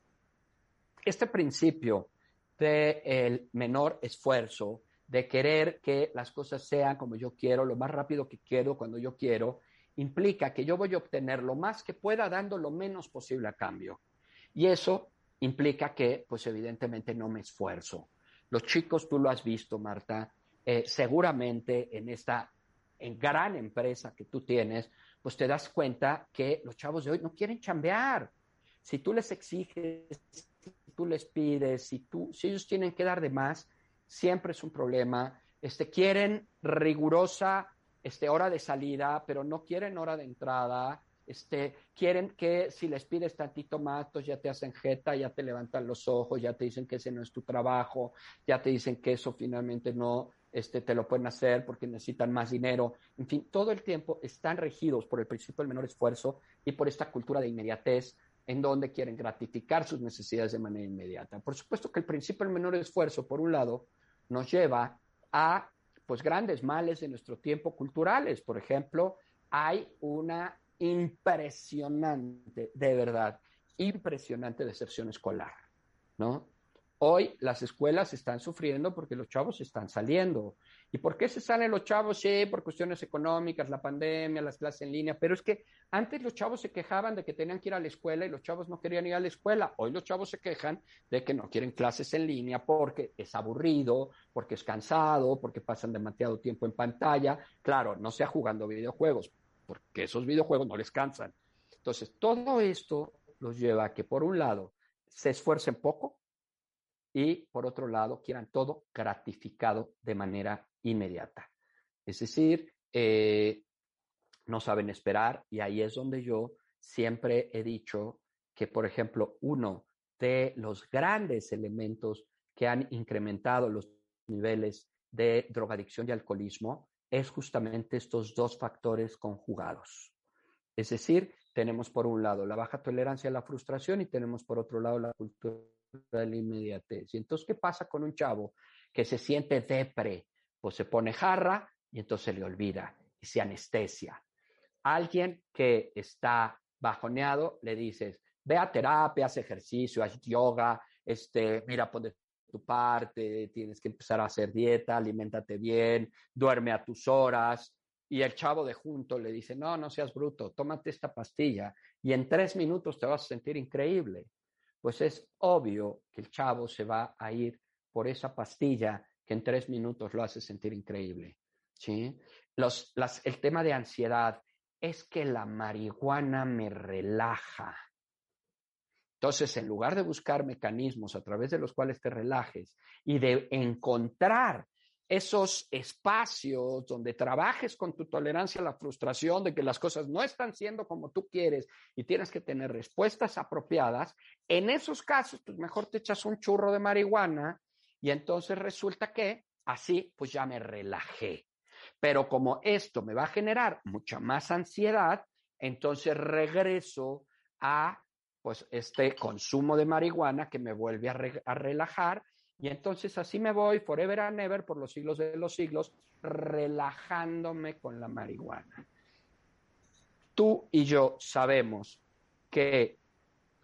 este 1.05 1.27
principio 1.27 2.09
del 2.57 3.49
menor 3.53 3.99
esfuerzo, 4.01 4.81
de 5.07 5.27
querer 5.27 5.79
que 5.81 6.11
las 6.13 6.31
cosas 6.31 6.63
sean 6.63 6.95
como 6.95 7.15
yo 7.15 7.35
quiero, 7.35 7.65
lo 7.65 7.75
más 7.75 7.91
rápido 7.91 8.27
que 8.27 8.39
quiero, 8.39 8.77
cuando 8.77 8.97
yo 8.97 9.15
quiero, 9.15 9.59
implica 9.97 10.53
que 10.53 10.65
yo 10.65 10.77
voy 10.77 10.93
a 10.93 10.97
obtener 10.97 11.43
lo 11.43 11.55
más 11.55 11.83
que 11.83 11.93
pueda 11.93 12.29
dando 12.29 12.57
lo 12.57 12.71
menos 12.71 13.09
posible 13.09 13.47
a 13.47 13.53
cambio. 13.53 13.99
Y 14.53 14.67
eso 14.67 15.09
implica 15.41 15.93
que, 15.93 16.25
pues 16.27 16.47
evidentemente, 16.47 17.13
no 17.13 17.27
me 17.27 17.41
esfuerzo. 17.41 18.09
Los 18.49 18.63
chicos, 18.63 19.09
tú 19.09 19.19
lo 19.19 19.29
has 19.29 19.43
visto, 19.43 19.77
Marta, 19.77 20.33
eh, 20.65 20.83
seguramente 20.85 21.95
en 21.97 22.09
esta 22.09 22.49
en 22.99 23.19
gran 23.19 23.57
empresa 23.57 24.13
que 24.15 24.25
tú 24.25 24.41
tienes, 24.41 24.89
pues 25.21 25.35
te 25.35 25.45
das 25.45 25.67
cuenta 25.69 26.29
que 26.31 26.61
los 26.63 26.77
chavos 26.77 27.03
de 27.03 27.11
hoy 27.11 27.19
no 27.19 27.33
quieren 27.33 27.59
chambear. 27.59 28.31
Si 28.81 28.99
tú 28.99 29.11
les 29.13 29.29
exiges, 29.31 30.07
tú 30.93 31.05
les 31.05 31.25
pides, 31.25 31.87
si, 31.87 31.99
tú, 31.99 32.31
si 32.33 32.49
ellos 32.49 32.67
tienen 32.67 32.93
que 32.93 33.03
dar 33.03 33.21
de 33.21 33.29
más, 33.29 33.69
siempre 34.07 34.51
es 34.51 34.63
un 34.63 34.71
problema. 34.71 35.39
Este, 35.61 35.89
quieren 35.89 36.47
rigurosa 36.61 37.67
este, 38.01 38.29
hora 38.29 38.49
de 38.49 38.59
salida, 38.59 39.23
pero 39.25 39.43
no 39.43 39.63
quieren 39.63 39.97
hora 39.97 40.17
de 40.17 40.23
entrada. 40.23 41.01
Este, 41.25 41.75
quieren 41.95 42.31
que 42.31 42.69
si 42.69 42.87
les 42.87 43.05
pides 43.05 43.35
tantito 43.35 43.79
más, 43.79 44.07
pues 44.11 44.25
ya 44.25 44.37
te 44.37 44.49
hacen 44.49 44.73
jeta, 44.73 45.15
ya 45.15 45.29
te 45.29 45.41
levantan 45.41 45.87
los 45.87 46.07
ojos, 46.07 46.41
ya 46.41 46.53
te 46.53 46.65
dicen 46.65 46.85
que 46.85 46.97
ese 46.97 47.11
no 47.11 47.21
es 47.21 47.31
tu 47.31 47.43
trabajo, 47.43 48.13
ya 48.45 48.61
te 48.61 48.69
dicen 48.69 48.97
que 48.97 49.13
eso 49.13 49.31
finalmente 49.33 49.93
no 49.93 50.31
este, 50.51 50.81
te 50.81 50.93
lo 50.93 51.07
pueden 51.07 51.25
hacer 51.27 51.65
porque 51.65 51.87
necesitan 51.87 52.31
más 52.31 52.51
dinero. 52.51 52.93
En 53.17 53.25
fin, 53.25 53.47
todo 53.49 53.71
el 53.71 53.81
tiempo 53.81 54.19
están 54.21 54.57
regidos 54.57 55.05
por 55.05 55.19
el 55.19 55.27
principio 55.27 55.63
del 55.63 55.69
menor 55.69 55.85
esfuerzo 55.85 56.41
y 56.63 56.73
por 56.73 56.87
esta 56.87 57.09
cultura 57.09 57.39
de 57.39 57.47
inmediatez, 57.47 58.15
en 58.45 58.61
donde 58.61 58.91
quieren 58.91 59.15
gratificar 59.15 59.87
sus 59.87 60.01
necesidades 60.01 60.51
de 60.51 60.59
manera 60.59 60.85
inmediata. 60.85 61.39
Por 61.39 61.55
supuesto 61.55 61.91
que 61.91 61.99
el 62.01 62.05
principio 62.05 62.45
del 62.45 62.53
menor 62.53 62.75
esfuerzo, 62.75 63.27
por 63.27 63.39
un 63.39 63.51
lado, 63.51 63.87
nos 64.29 64.51
lleva 64.51 64.99
a 65.31 65.69
pues 66.05 66.21
grandes 66.21 66.63
males 66.63 66.99
de 66.99 67.07
nuestro 67.07 67.37
tiempo 67.37 67.75
culturales. 67.75 68.41
Por 68.41 68.57
ejemplo, 68.57 69.17
hay 69.49 69.87
una 70.01 70.59
impresionante, 70.79 72.71
de 72.73 72.95
verdad, 72.95 73.39
impresionante 73.77 74.65
decepción 74.65 75.09
escolar, 75.09 75.53
¿no? 76.17 76.52
Hoy 77.05 77.35
las 77.41 77.61
escuelas 77.61 78.13
están 78.13 78.39
sufriendo 78.39 78.95
porque 78.95 79.17
los 79.17 79.27
chavos 79.27 79.59
están 79.59 79.89
saliendo. 79.89 80.55
¿Y 80.89 80.99
por 80.99 81.17
qué 81.17 81.27
se 81.27 81.41
salen 81.41 81.69
los 81.69 81.83
chavos? 81.83 82.17
Sí, 82.17 82.45
por 82.45 82.63
cuestiones 82.63 83.03
económicas, 83.03 83.69
la 83.69 83.81
pandemia, 83.81 84.41
las 84.41 84.57
clases 84.57 84.83
en 84.83 84.93
línea, 84.93 85.19
pero 85.19 85.33
es 85.33 85.41
que 85.41 85.65
antes 85.91 86.23
los 86.23 86.33
chavos 86.33 86.61
se 86.61 86.71
quejaban 86.71 87.13
de 87.13 87.25
que 87.25 87.33
tenían 87.33 87.59
que 87.59 87.67
ir 87.67 87.73
a 87.73 87.81
la 87.81 87.87
escuela 87.87 88.25
y 88.25 88.29
los 88.29 88.41
chavos 88.41 88.69
no 88.69 88.79
querían 88.79 89.05
ir 89.05 89.15
a 89.15 89.19
la 89.19 89.27
escuela. 89.27 89.73
Hoy 89.75 89.91
los 89.91 90.05
chavos 90.05 90.29
se 90.29 90.39
quejan 90.39 90.81
de 91.11 91.25
que 91.25 91.33
no 91.33 91.49
quieren 91.49 91.71
clases 91.71 92.13
en 92.13 92.25
línea 92.25 92.65
porque 92.65 93.11
es 93.17 93.35
aburrido, 93.35 94.11
porque 94.31 94.55
es 94.55 94.63
cansado, 94.63 95.41
porque 95.41 95.59
pasan 95.59 95.91
demasiado 95.91 96.39
tiempo 96.39 96.65
en 96.65 96.71
pantalla. 96.71 97.37
Claro, 97.61 97.97
no 97.97 98.11
sea 98.11 98.27
jugando 98.27 98.65
videojuegos, 98.65 99.29
porque 99.65 100.03
esos 100.03 100.25
videojuegos 100.25 100.67
no 100.67 100.77
les 100.77 100.89
cansan. 100.89 101.33
Entonces, 101.69 102.13
todo 102.17 102.61
esto 102.61 103.11
los 103.39 103.59
lleva 103.59 103.83
a 103.83 103.93
que, 103.93 104.05
por 104.05 104.23
un 104.23 104.39
lado, 104.39 104.71
se 105.09 105.31
esfuercen 105.31 105.75
poco, 105.75 106.15
y 107.13 107.45
por 107.51 107.65
otro 107.65 107.87
lado 107.87 108.21
quieran 108.21 108.49
todo 108.51 108.85
gratificado 108.93 109.93
de 110.01 110.15
manera 110.15 110.67
inmediata. 110.81 111.49
Es 112.05 112.19
decir, 112.19 112.73
eh, 112.91 113.63
no 114.47 114.59
saben 114.59 114.89
esperar 114.89 115.45
y 115.49 115.59
ahí 115.59 115.81
es 115.81 115.95
donde 115.95 116.23
yo 116.23 116.53
siempre 116.79 117.49
he 117.53 117.63
dicho 117.63 118.19
que, 118.53 118.67
por 118.67 118.85
ejemplo, 118.85 119.37
uno 119.41 119.85
de 120.19 120.53
los 120.57 120.89
grandes 120.89 121.51
elementos 121.51 122.25
que 122.55 122.67
han 122.67 122.87
incrementado 122.91 123.69
los 123.69 123.89
niveles 124.27 124.89
de 125.11 125.47
drogadicción 125.49 126.07
y 126.07 126.11
alcoholismo 126.11 126.89
es 127.09 127.29
justamente 127.29 127.97
estos 127.97 128.33
dos 128.33 128.57
factores 128.57 129.17
conjugados. 129.17 130.13
Es 130.75 130.89
decir, 130.89 131.35
tenemos 131.53 131.89
por 131.89 132.07
un 132.07 132.23
lado 132.23 132.45
la 132.45 132.55
baja 132.55 132.81
tolerancia 132.81 133.29
a 133.29 133.33
la 133.33 133.43
frustración 133.43 134.01
y 134.01 134.07
tenemos 134.07 134.43
por 134.43 134.57
otro 134.57 134.79
lado 134.79 134.99
la 134.99 135.11
cultura 135.13 135.59
de 136.11 136.25
la 136.25 136.35
inmediatez. 136.35 137.13
Y 137.13 137.17
entonces, 137.17 137.45
¿qué 137.45 137.55
pasa 137.55 137.85
con 137.85 138.03
un 138.03 138.13
chavo 138.13 138.53
que 138.91 139.05
se 139.05 139.17
siente 139.17 139.61
depre? 139.61 140.27
Pues 140.59 140.75
se 140.75 140.85
pone 140.85 141.13
jarra 141.13 141.69
y 141.91 141.99
entonces 141.99 142.25
se 142.25 142.33
le 142.33 142.43
olvida 142.43 142.95
y 143.19 143.25
se 143.25 143.41
anestesia. 143.41 144.21
Alguien 144.83 145.43
que 145.53 145.91
está 145.95 146.59
bajoneado, 146.79 147.59
le 147.61 147.75
dices, 147.75 148.19
ve 148.43 148.57
a 148.57 148.71
terapia, 148.71 149.27
haz 149.27 149.37
ejercicio, 149.37 150.03
haz 150.03 150.19
yoga, 150.21 150.81
este, 151.05 151.63
mira, 151.67 151.89
pon 151.89 152.03
de 152.03 152.15
tu 152.49 152.63
parte, 152.63 153.49
tienes 153.53 153.81
que 153.81 153.87
empezar 153.87 154.19
a 154.19 154.25
hacer 154.25 154.51
dieta, 154.51 154.97
aliméntate 154.97 155.57
bien, 155.57 156.11
duerme 156.33 156.71
a 156.71 156.83
tus 156.83 157.07
horas. 157.07 157.75
Y 158.09 158.21
el 158.21 158.35
chavo 158.35 158.63
de 158.63 158.73
junto 158.73 159.17
le 159.17 159.31
dice, 159.31 159.55
no, 159.55 159.75
no 159.75 159.89
seas 159.89 160.13
bruto, 160.13 160.51
tómate 160.51 160.91
esta 160.91 161.11
pastilla 161.11 161.73
y 162.01 162.13
en 162.13 162.29
tres 162.29 162.55
minutos 162.55 162.99
te 162.99 163.07
vas 163.07 163.23
a 163.23 163.27
sentir 163.27 163.57
increíble 163.57 164.27
pues 164.83 164.99
es 164.99 165.25
obvio 165.37 166.01
que 166.11 166.19
el 166.19 166.29
chavo 166.29 166.67
se 166.67 166.83
va 166.83 167.15
a 167.17 167.31
ir 167.31 167.57
por 167.89 168.05
esa 168.05 168.35
pastilla 168.35 169.01
que 169.25 169.33
en 169.33 169.41
tres 169.41 169.69
minutos 169.69 170.13
lo 170.13 170.21
hace 170.21 170.41
sentir 170.41 170.73
increíble. 170.73 171.37
¿sí? 171.71 172.19
Los, 172.57 172.91
las, 172.95 173.25
el 173.25 173.39
tema 173.39 173.63
de 173.63 173.71
ansiedad 173.71 174.43
es 174.81 175.05
que 175.05 175.23
la 175.23 175.45
marihuana 175.45 176.43
me 176.43 176.69
relaja. 176.69 177.77
Entonces, 179.21 179.55
en 179.55 179.69
lugar 179.69 179.95
de 179.95 180.01
buscar 180.01 180.45
mecanismos 180.45 181.15
a 181.15 181.23
través 181.23 181.51
de 181.51 181.59
los 181.59 181.71
cuales 181.71 182.01
te 182.01 182.09
relajes 182.09 182.75
y 183.05 183.19
de 183.19 183.47
encontrar 183.51 184.67
esos 185.07 185.67
espacios 185.69 186.85
donde 186.85 187.13
trabajes 187.13 187.75
con 187.75 187.93
tu 187.93 188.05
tolerancia 188.05 188.61
a 188.61 188.63
la 188.63 188.73
frustración 188.73 189.43
de 189.43 189.53
que 189.53 189.61
las 189.61 189.77
cosas 189.77 190.07
no 190.07 190.23
están 190.23 190.53
siendo 190.53 190.87
como 190.87 191.11
tú 191.11 191.27
quieres 191.27 191.67
y 191.95 192.03
tienes 192.03 192.31
que 192.31 192.41
tener 192.41 192.71
respuestas 192.71 193.37
apropiadas, 193.37 194.15
en 194.47 194.69
esos 194.69 195.03
casos, 195.03 195.41
pues 195.45 195.57
mejor 195.57 195.87
te 195.87 195.97
echas 195.99 196.25
un 196.25 196.39
churro 196.39 196.71
de 196.71 196.79
marihuana 196.79 197.61
y 198.01 198.11
entonces 198.11 198.57
resulta 198.57 199.11
que 199.11 199.45
así, 199.65 200.13
pues 200.15 200.31
ya 200.31 200.45
me 200.45 200.59
relajé. 200.59 201.47
Pero 201.99 202.27
como 202.27 202.59
esto 202.63 203.01
me 203.01 203.13
va 203.13 203.23
a 203.23 203.27
generar 203.27 203.81
mucha 203.85 204.19
más 204.19 204.51
ansiedad, 204.51 205.25
entonces 205.59 206.15
regreso 206.15 207.25
a 207.59 207.99
pues 208.41 208.67
este 208.71 209.15
consumo 209.15 209.77
de 209.77 209.85
marihuana 209.85 210.49
que 210.49 210.59
me 210.59 210.73
vuelve 210.73 211.09
a, 211.09 211.17
a 211.45 211.53
relajar 211.53 212.21
y 212.63 212.69
entonces 212.69 213.17
así 213.17 213.39
me 213.39 213.51
voy 213.51 213.81
forever 213.81 214.21
and 214.21 214.39
ever 214.39 214.63
por 214.63 214.77
los 214.77 214.93
siglos 214.93 215.17
de 215.17 215.35
los 215.35 215.53
siglos, 215.53 215.91
relajándome 216.21 217.77
con 217.77 217.99
la 217.99 218.07
marihuana. 218.07 218.87
Tú 220.33 220.69
y 220.71 220.85
yo 220.85 221.17
sabemos 221.19 221.99
que 222.49 222.99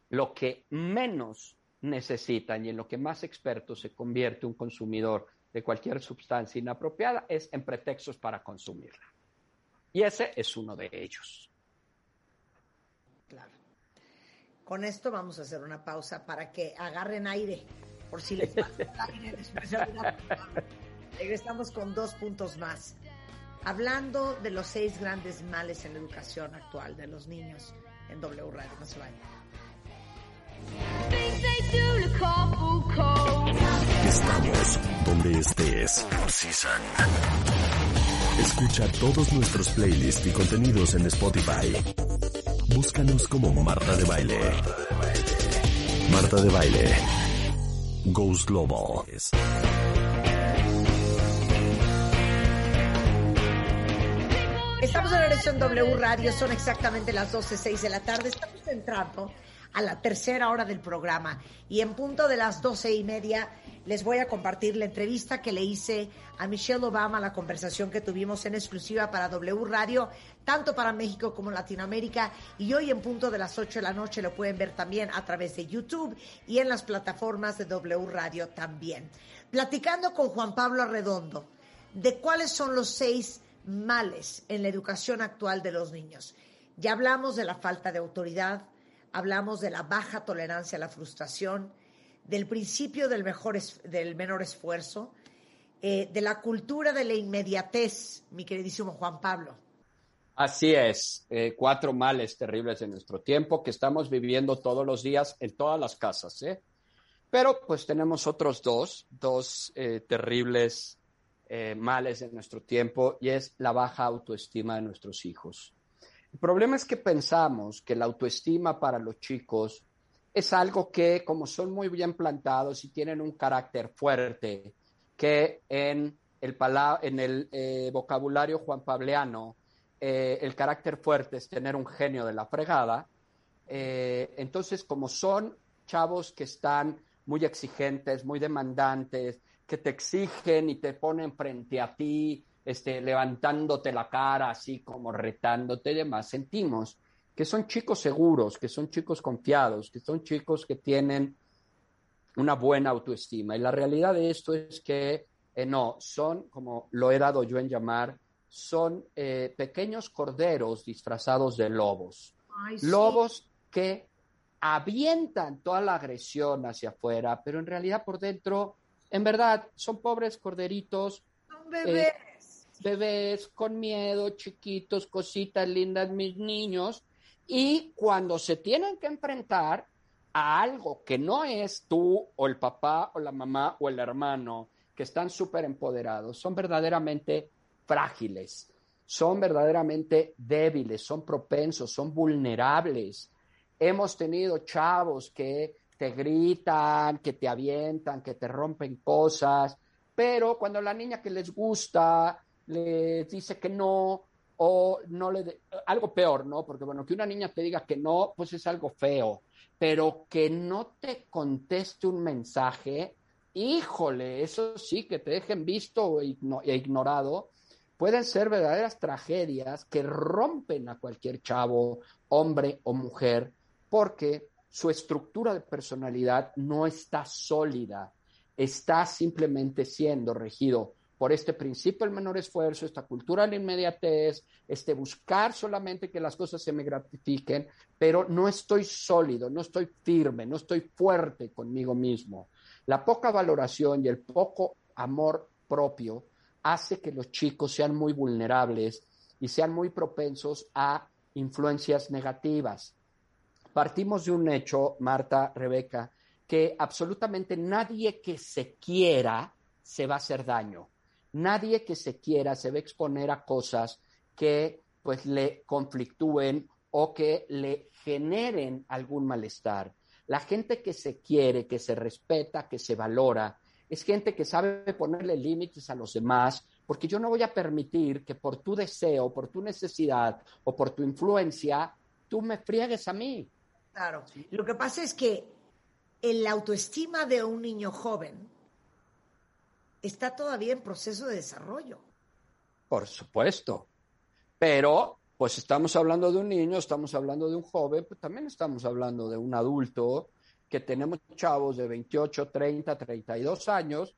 lo 0.10 0.34
que 0.34 0.66
menos 0.72 1.56
necesitan 1.80 2.66
y 2.66 2.72
en 2.72 2.76
lo 2.76 2.90
que 2.90 2.98
más 2.98 3.24
experto 3.24 3.74
se 3.74 3.96
convierte 3.96 4.46
un 4.46 4.56
consumidor 4.56 5.28
de 5.54 5.64
cualquier 5.64 6.02
sustancia 6.02 6.60
inapropiada 6.60 7.26
es 7.30 7.48
en 7.54 7.64
pretextos 7.64 8.18
para 8.18 8.44
consumirla. 8.44 9.08
Y 9.94 10.04
ese 10.04 10.34
es 10.36 10.58
uno 10.58 10.76
de 10.76 10.90
ellos. 10.92 11.50
Claro. 13.30 13.54
Con 14.66 14.84
esto 14.84 15.10
vamos 15.10 15.40
a 15.40 15.44
hacer 15.44 15.64
una 15.64 15.86
pausa 15.86 16.26
para 16.26 16.52
que 16.52 16.76
agarren 16.78 17.28
aire 17.28 17.64
por 18.10 18.22
si 18.22 18.36
les 18.36 18.52
aire 18.58 19.38
Regresamos 21.18 21.72
con 21.72 21.94
dos 21.94 22.14
puntos 22.16 22.58
más. 22.58 22.96
Hablando 23.66 24.36
de 24.36 24.52
los 24.52 24.68
seis 24.68 25.00
grandes 25.00 25.44
males 25.44 25.84
en 25.84 25.94
la 25.94 26.00
educación 26.00 26.56
actual 26.56 26.96
de 26.96 27.08
los 27.08 27.28
niños 27.28 27.74
en 28.10 28.22
W 28.22 28.52
Radio. 28.52 28.72
No 28.80 28.86
se. 28.86 29.00
Estamos 34.08 34.80
donde 35.06 35.40
estés. 35.40 36.08
Season. 36.28 36.82
Escucha 38.40 38.88
todos 39.00 39.34
nuestros 39.34 39.70
playlists 39.70 40.26
y 40.26 40.32
contenidos 40.32 40.96
en 40.96 41.06
Spotify. 41.08 41.76
Búscanos 42.74 43.28
como 43.28 43.52
Marta 43.62 43.96
de 43.98 44.04
Baile. 44.06 44.40
Marta 46.12 46.42
de 46.42 46.50
Baile 46.50 47.19
Goes 48.12 48.46
Global. 48.46 49.06
Estamos 54.82 55.12
en 55.12 55.20
la 55.20 55.26
elección 55.28 55.60
W 55.60 55.98
Radio, 55.98 56.32
son 56.32 56.52
exactamente 56.52 57.14
las 57.14 57.34
12.06 57.34 57.82
de 57.82 57.90
la 57.90 58.00
tarde. 58.00 58.30
Estamos 58.30 58.68
entrando 58.68 59.32
a 59.74 59.82
la 59.82 60.02
tercera 60.02 60.50
hora 60.50 60.66
del 60.66 60.80
programa 60.80 61.40
y 61.68 61.82
en 61.82 61.94
punto 61.94 62.28
de 62.28 62.38
las 62.38 62.62
doce 62.62 62.94
y 62.94 63.04
media 63.04 63.50
les 63.86 64.04
voy 64.04 64.20
a 64.20 64.28
compartir 64.28 64.76
la 64.76 64.86
entrevista 64.86 65.42
que 65.42 65.52
le 65.52 65.64
hice 65.64 66.10
a 66.38 66.48
Michelle 66.48 66.86
Obama, 66.86 67.20
la 67.20 67.34
conversación 67.34 67.90
que 67.90 68.02
tuvimos 68.02 68.46
en 68.46 68.56
exclusiva 68.56 69.10
para 69.10 69.30
W 69.30 69.66
Radio, 69.66 70.10
tanto 70.46 70.76
para 70.76 70.94
México 70.94 71.34
como 71.34 71.50
Latinoamérica. 71.50 72.32
Y 72.58 72.74
hoy 72.74 72.92
en 72.92 73.02
punto 73.02 73.32
de 73.32 73.38
las 73.38 73.58
8 73.58 73.80
de 73.80 73.84
la 73.84 73.94
noche 73.94 74.22
lo 74.22 74.36
pueden 74.36 74.58
ver 74.58 74.76
también 74.76 75.10
a 75.14 75.26
través 75.26 75.56
de 75.56 75.66
YouTube 75.66 76.16
y 76.48 76.60
en 76.60 76.70
las 76.70 76.84
plataformas 76.84 77.58
de 77.58 77.66
W 77.66 78.06
Radio 78.12 78.50
también. 78.50 79.10
Platicando 79.50 80.14
con 80.14 80.30
Juan 80.30 80.54
Pablo 80.54 80.84
Arredondo 80.84 81.48
de 81.94 82.20
cuáles 82.20 82.52
son 82.52 82.76
los 82.76 82.90
seis 82.90 83.42
males 83.66 84.44
en 84.48 84.62
la 84.62 84.68
educación 84.68 85.22
actual 85.22 85.62
de 85.62 85.72
los 85.72 85.92
niños. 85.92 86.36
Ya 86.78 86.94
hablamos 86.94 87.36
de 87.36 87.44
la 87.44 87.56
falta 87.56 87.92
de 87.92 88.00
autoridad, 88.00 88.64
hablamos 89.12 89.60
de 89.62 89.70
la 89.70 89.84
baja 89.84 90.26
tolerancia 90.26 90.78
a 90.78 90.80
la 90.80 90.90
frustración, 90.90 91.72
del 92.24 92.48
principio 92.48 93.10
del, 93.10 93.24
mejor 93.24 93.60
del 93.84 94.16
menor 94.16 94.42
esfuerzo, 94.42 95.14
eh, 95.82 96.10
de 96.12 96.22
la 96.22 96.42
cultura 96.42 96.94
de 96.94 97.06
la 97.06 97.14
inmediatez, 97.14 98.24
mi 98.32 98.46
queridísimo 98.46 98.92
Juan 98.94 99.20
Pablo. 99.20 99.56
Así 100.36 100.74
es, 100.74 101.26
eh, 101.30 101.56
cuatro 101.58 101.92
males 101.92 102.38
terribles 102.38 102.80
de 102.80 102.88
nuestro 102.88 103.22
tiempo 103.22 103.64
que 103.64 103.72
estamos 103.72 104.10
viviendo 104.10 104.58
todos 104.58 104.86
los 104.86 105.04
días 105.04 105.36
en 105.40 105.56
todas 105.56 105.80
las 105.80 105.96
casas, 105.96 106.42
¿eh? 106.44 106.62
Pero 107.30 107.60
pues 107.68 107.86
tenemos 107.86 108.26
otros 108.26 108.62
dos, 108.64 109.06
dos 109.10 109.72
terribles 110.08 110.98
males 111.78 112.22
de 112.22 112.30
nuestro 112.32 112.64
tiempo 112.64 113.20
y 113.22 113.30
es 113.30 113.54
la 113.60 113.72
baja 113.72 114.06
autoestima 114.06 114.76
de 114.76 114.82
nuestros 114.82 115.26
hijos. 115.26 115.76
El 116.32 116.40
problema 116.40 116.76
es 116.76 116.86
que 116.86 116.98
pensamos 116.98 117.82
que 117.82 117.96
la 117.96 118.06
autoestima 118.06 118.80
para 118.80 119.00
los 119.00 119.20
chicos 119.20 119.84
es 120.34 120.54
algo 120.54 120.92
que, 120.92 121.24
como 121.26 121.48
son 121.48 121.72
muy 121.72 121.90
bien 121.90 122.14
plantados 122.14 122.84
y 122.86 122.90
tienen 122.90 123.20
un 123.20 123.32
carácter 123.32 123.92
fuerte, 123.96 124.74
que 125.18 125.64
en 125.68 126.18
el, 126.40 126.58
en 127.02 127.20
el 127.20 127.50
eh, 127.52 127.90
vocabulario 127.92 128.60
juan 128.60 128.84
pableano, 128.84 129.58
eh, 130.00 130.38
el 130.42 130.56
carácter 130.56 130.98
fuerte 130.98 131.38
es 131.38 131.50
tener 131.50 131.76
un 131.76 131.86
genio 131.86 132.26
de 132.26 132.34
la 132.34 132.46
fregada. 132.46 133.08
Eh, 133.68 134.34
entonces, 134.38 134.84
como 134.84 135.08
son 135.08 135.58
chavos 135.86 136.32
que 136.32 136.46
están 136.46 137.02
muy 137.26 137.44
exigentes, 137.44 138.24
muy 138.24 138.40
demandantes, 138.40 139.42
que 139.68 139.78
te 139.78 139.90
exigen 139.90 140.70
y 140.70 140.76
te 140.76 140.94
ponen 140.94 141.36
frente 141.36 141.82
a 141.82 141.96
ti, 141.96 142.44
este, 142.70 143.02
levantándote 143.02 143.92
la 143.92 144.08
cara, 144.08 144.52
así 144.52 144.82
como 144.82 145.12
retándote 145.12 145.92
y 145.92 145.96
demás, 145.96 146.30
sentimos 146.30 147.00
que 147.36 147.44
son 147.44 147.66
chicos 147.66 148.00
seguros, 148.00 148.60
que 148.60 148.68
son 148.68 148.92
chicos 148.92 149.24
confiados, 149.24 149.90
que 149.90 150.00
son 150.00 150.22
chicos 150.24 150.68
que 150.68 150.76
tienen 150.76 151.36
una 152.36 152.54
buena 152.54 152.92
autoestima. 152.92 153.56
Y 153.56 153.60
la 153.60 153.72
realidad 153.72 154.14
de 154.14 154.30
esto 154.30 154.54
es 154.54 154.82
que 154.82 155.26
eh, 155.56 155.66
no, 155.66 155.96
son, 156.00 156.48
como 156.50 156.90
lo 156.92 157.12
he 157.12 157.18
dado 157.18 157.42
yo 157.42 157.58
en 157.58 157.70
llamar, 157.70 158.16
son 158.48 159.04
eh, 159.16 159.52
pequeños 159.58 160.12
corderos 160.12 160.86
disfrazados 160.86 161.58
de 161.58 161.72
lobos. 161.72 162.36
Lobos 162.84 163.50
que 163.72 164.10
avientan 164.62 165.62
toda 165.62 165.82
la 165.82 165.96
agresión 165.96 166.68
hacia 166.68 166.90
afuera, 166.90 167.42
pero 167.44 167.58
en 167.58 167.66
realidad 167.66 168.06
por 168.06 168.20
dentro, 168.20 168.76
en 169.10 169.24
verdad, 169.24 169.66
son 169.74 170.04
pobres 170.04 170.38
corderitos. 170.38 171.24
Son 171.48 171.68
bebés. 171.72 172.10
Eh, 172.10 172.29
bebés 172.80 173.48
con 173.50 173.80
miedo, 173.80 174.32
chiquitos, 174.32 175.08
cositas 175.08 175.68
lindas, 175.68 176.10
mis 176.10 176.38
niños. 176.38 177.04
Y 177.48 177.94
cuando 177.96 178.40
se 178.40 178.58
tienen 178.58 178.98
que 178.98 179.08
enfrentar 179.08 179.86
a 180.34 180.62
algo 180.62 181.04
que 181.04 181.18
no 181.18 181.44
es 181.44 181.86
tú 181.88 182.28
o 182.36 182.48
el 182.48 182.58
papá 182.58 183.12
o 183.14 183.20
la 183.20 183.32
mamá 183.32 183.76
o 183.80 183.90
el 183.90 184.00
hermano, 184.00 184.70
que 184.96 185.04
están 185.04 185.30
súper 185.30 185.66
empoderados, 185.66 186.38
son 186.38 186.54
verdaderamente 186.54 187.50
frágiles, 187.86 188.72
son 189.06 189.40
verdaderamente 189.40 190.36
débiles, 190.38 191.04
son 191.04 191.26
propensos, 191.26 191.92
son 191.92 192.14
vulnerables. 192.14 193.32
Hemos 193.80 194.18
tenido 194.18 194.60
chavos 194.60 195.32
que 195.32 195.78
te 195.98 196.12
gritan, 196.12 197.20
que 197.20 197.34
te 197.34 197.48
avientan, 197.48 198.22
que 198.22 198.36
te 198.36 198.48
rompen 198.48 198.98
cosas, 198.98 199.78
pero 200.14 200.58
cuando 200.58 200.82
la 200.82 200.94
niña 200.94 201.22
que 201.22 201.30
les 201.30 201.54
gusta 201.54 202.44
les 202.70 203.28
dice 203.30 203.60
que 203.60 203.70
no 203.70 204.26
o 204.58 205.00
no 205.08 205.32
le 205.32 205.62
algo 205.86 206.14
peor, 206.14 206.46
¿no? 206.46 206.66
Porque 206.66 206.84
bueno, 206.84 207.06
que 207.06 207.14
una 207.14 207.26
niña 207.26 207.54
te 207.54 207.62
diga 207.62 207.86
que 207.86 207.98
no, 207.98 208.34
pues 208.36 208.54
es 208.54 208.68
algo 208.68 208.90
feo, 208.90 209.44
pero 209.78 210.26
que 210.30 210.50
no 210.50 210.96
te 211.00 211.28
conteste 211.30 212.08
un 212.08 212.22
mensaje, 212.22 213.16
híjole, 213.54 214.44
eso 214.44 214.78
sí, 214.78 215.08
que 215.08 215.20
te 215.20 215.32
dejen 215.32 215.66
visto 215.66 216.22
e 216.22 216.36
ignorado, 216.76 217.52
pueden 217.98 218.24
ser 218.24 218.50
verdaderas 218.50 219.00
tragedias 219.00 219.86
que 219.86 220.04
rompen 220.04 220.90
a 220.90 221.00
cualquier 221.00 221.42
chavo, 221.42 222.02
hombre 222.28 222.82
o 222.84 222.94
mujer, 222.94 223.52
porque 223.90 224.50
su 224.70 224.90
estructura 224.90 225.54
de 225.54 225.62
personalidad 225.62 226.52
no 226.58 226.86
está 226.86 227.26
sólida, 227.26 228.12
está 228.56 229.06
simplemente 229.06 229.86
siendo 229.86 230.34
regido 230.34 230.96
por 231.20 231.34
este 231.34 231.52
principio 231.52 232.06
del 232.06 232.16
menor 232.16 232.38
esfuerzo, 232.38 232.86
esta 232.86 233.02
cultura 233.02 233.44
de 233.44 233.50
la 233.50 233.56
inmediatez, 233.58 234.42
este 234.66 234.94
buscar 234.94 235.52
solamente 235.52 236.10
que 236.10 236.22
las 236.22 236.38
cosas 236.38 236.64
se 236.64 236.72
me 236.72 236.82
gratifiquen, 236.82 237.68
pero 237.98 238.26
no 238.30 238.48
estoy 238.48 238.86
sólido, 238.86 239.50
no 239.50 239.60
estoy 239.60 239.90
firme, 240.02 240.46
no 240.46 240.56
estoy 240.56 240.80
fuerte 240.80 241.52
conmigo 241.52 241.94
mismo. 241.94 242.48
La 242.86 243.04
poca 243.04 243.32
valoración 243.32 244.06
y 244.06 244.08
el 244.08 244.20
poco 244.20 244.78
amor 244.96 245.50
propio 245.68 246.24
hace 246.64 247.02
que 247.02 247.12
los 247.12 247.30
chicos 247.32 247.74
sean 247.74 247.94
muy 247.94 248.14
vulnerables 248.14 249.04
y 249.42 249.50
sean 249.50 249.74
muy 249.74 249.90
propensos 249.90 250.68
a 250.74 251.06
influencias 251.34 252.12
negativas. 252.12 252.96
Partimos 253.74 254.24
de 254.24 254.32
un 254.32 254.48
hecho, 254.48 254.96
Marta, 255.02 255.52
Rebeca, 255.54 256.10
que 256.48 256.78
absolutamente 256.80 257.58
nadie 257.58 258.22
que 258.22 258.38
se 258.38 258.76
quiera 258.76 259.54
se 259.84 260.08
va 260.08 260.14
a 260.14 260.20
hacer 260.20 260.46
daño 260.46 260.88
nadie 261.34 261.84
que 261.84 261.96
se 261.96 262.20
quiera 262.20 262.56
se 262.56 262.72
va 262.72 262.78
a 262.78 262.80
exponer 262.80 263.32
a 263.32 263.44
cosas 263.46 264.02
que 264.36 264.84
pues 265.02 265.26
le 265.26 265.64
conflictúen 265.66 266.70
o 266.92 267.14
que 267.14 267.46
le 267.50 267.90
generen 268.04 268.86
algún 268.88 269.26
malestar. 269.26 269.94
La 270.28 270.40
gente 270.40 270.82
que 270.82 270.94
se 270.94 271.20
quiere, 271.20 271.68
que 271.68 271.80
se 271.80 271.96
respeta, 271.96 272.68
que 272.68 272.80
se 272.80 272.96
valora, 272.96 273.58
es 273.90 274.04
gente 274.04 274.36
que 274.36 274.46
sabe 274.46 274.94
ponerle 274.94 275.36
límites 275.36 275.90
a 275.90 275.96
los 275.96 276.14
demás, 276.14 276.64
porque 276.86 277.08
yo 277.08 277.20
no 277.20 277.30
voy 277.30 277.42
a 277.42 277.54
permitir 277.54 278.24
que 278.24 278.36
por 278.36 278.58
tu 278.58 278.76
deseo, 278.76 279.34
por 279.34 279.48
tu 279.48 279.62
necesidad 279.62 280.40
o 280.64 280.76
por 280.76 280.92
tu 280.92 281.02
influencia, 281.02 281.92
tú 282.28 282.42
me 282.42 282.60
friegues 282.60 283.08
a 283.08 283.14
mí. 283.14 283.50
Claro. 283.92 284.24
Lo 284.52 284.64
que 284.64 284.76
pasa 284.76 285.04
es 285.04 285.16
que 285.16 285.44
el 286.22 286.46
autoestima 286.46 287.26
de 287.26 287.44
un 287.44 287.62
niño 287.62 287.92
joven 287.92 288.36
está 290.02 290.36
todavía 290.36 290.74
en 290.74 290.82
proceso 290.82 291.28
de 291.28 291.36
desarrollo. 291.36 292.00
Por 292.88 293.08
supuesto. 293.08 293.88
Pero, 294.58 295.20
pues 295.38 295.58
estamos 295.58 295.96
hablando 295.96 296.32
de 296.32 296.40
un 296.40 296.50
niño, 296.50 296.78
estamos 296.78 297.14
hablando 297.16 297.50
de 297.50 297.56
un 297.56 297.64
joven, 297.64 298.06
pues 298.08 298.20
también 298.20 298.48
estamos 298.48 298.84
hablando 298.86 299.30
de 299.30 299.38
un 299.38 299.54
adulto, 299.54 300.32
que 300.68 300.82
tenemos 300.82 301.20
chavos 301.36 301.78
de 301.78 301.88
28, 301.88 302.50
30, 302.50 302.98
32 302.98 303.70
años, 303.70 304.16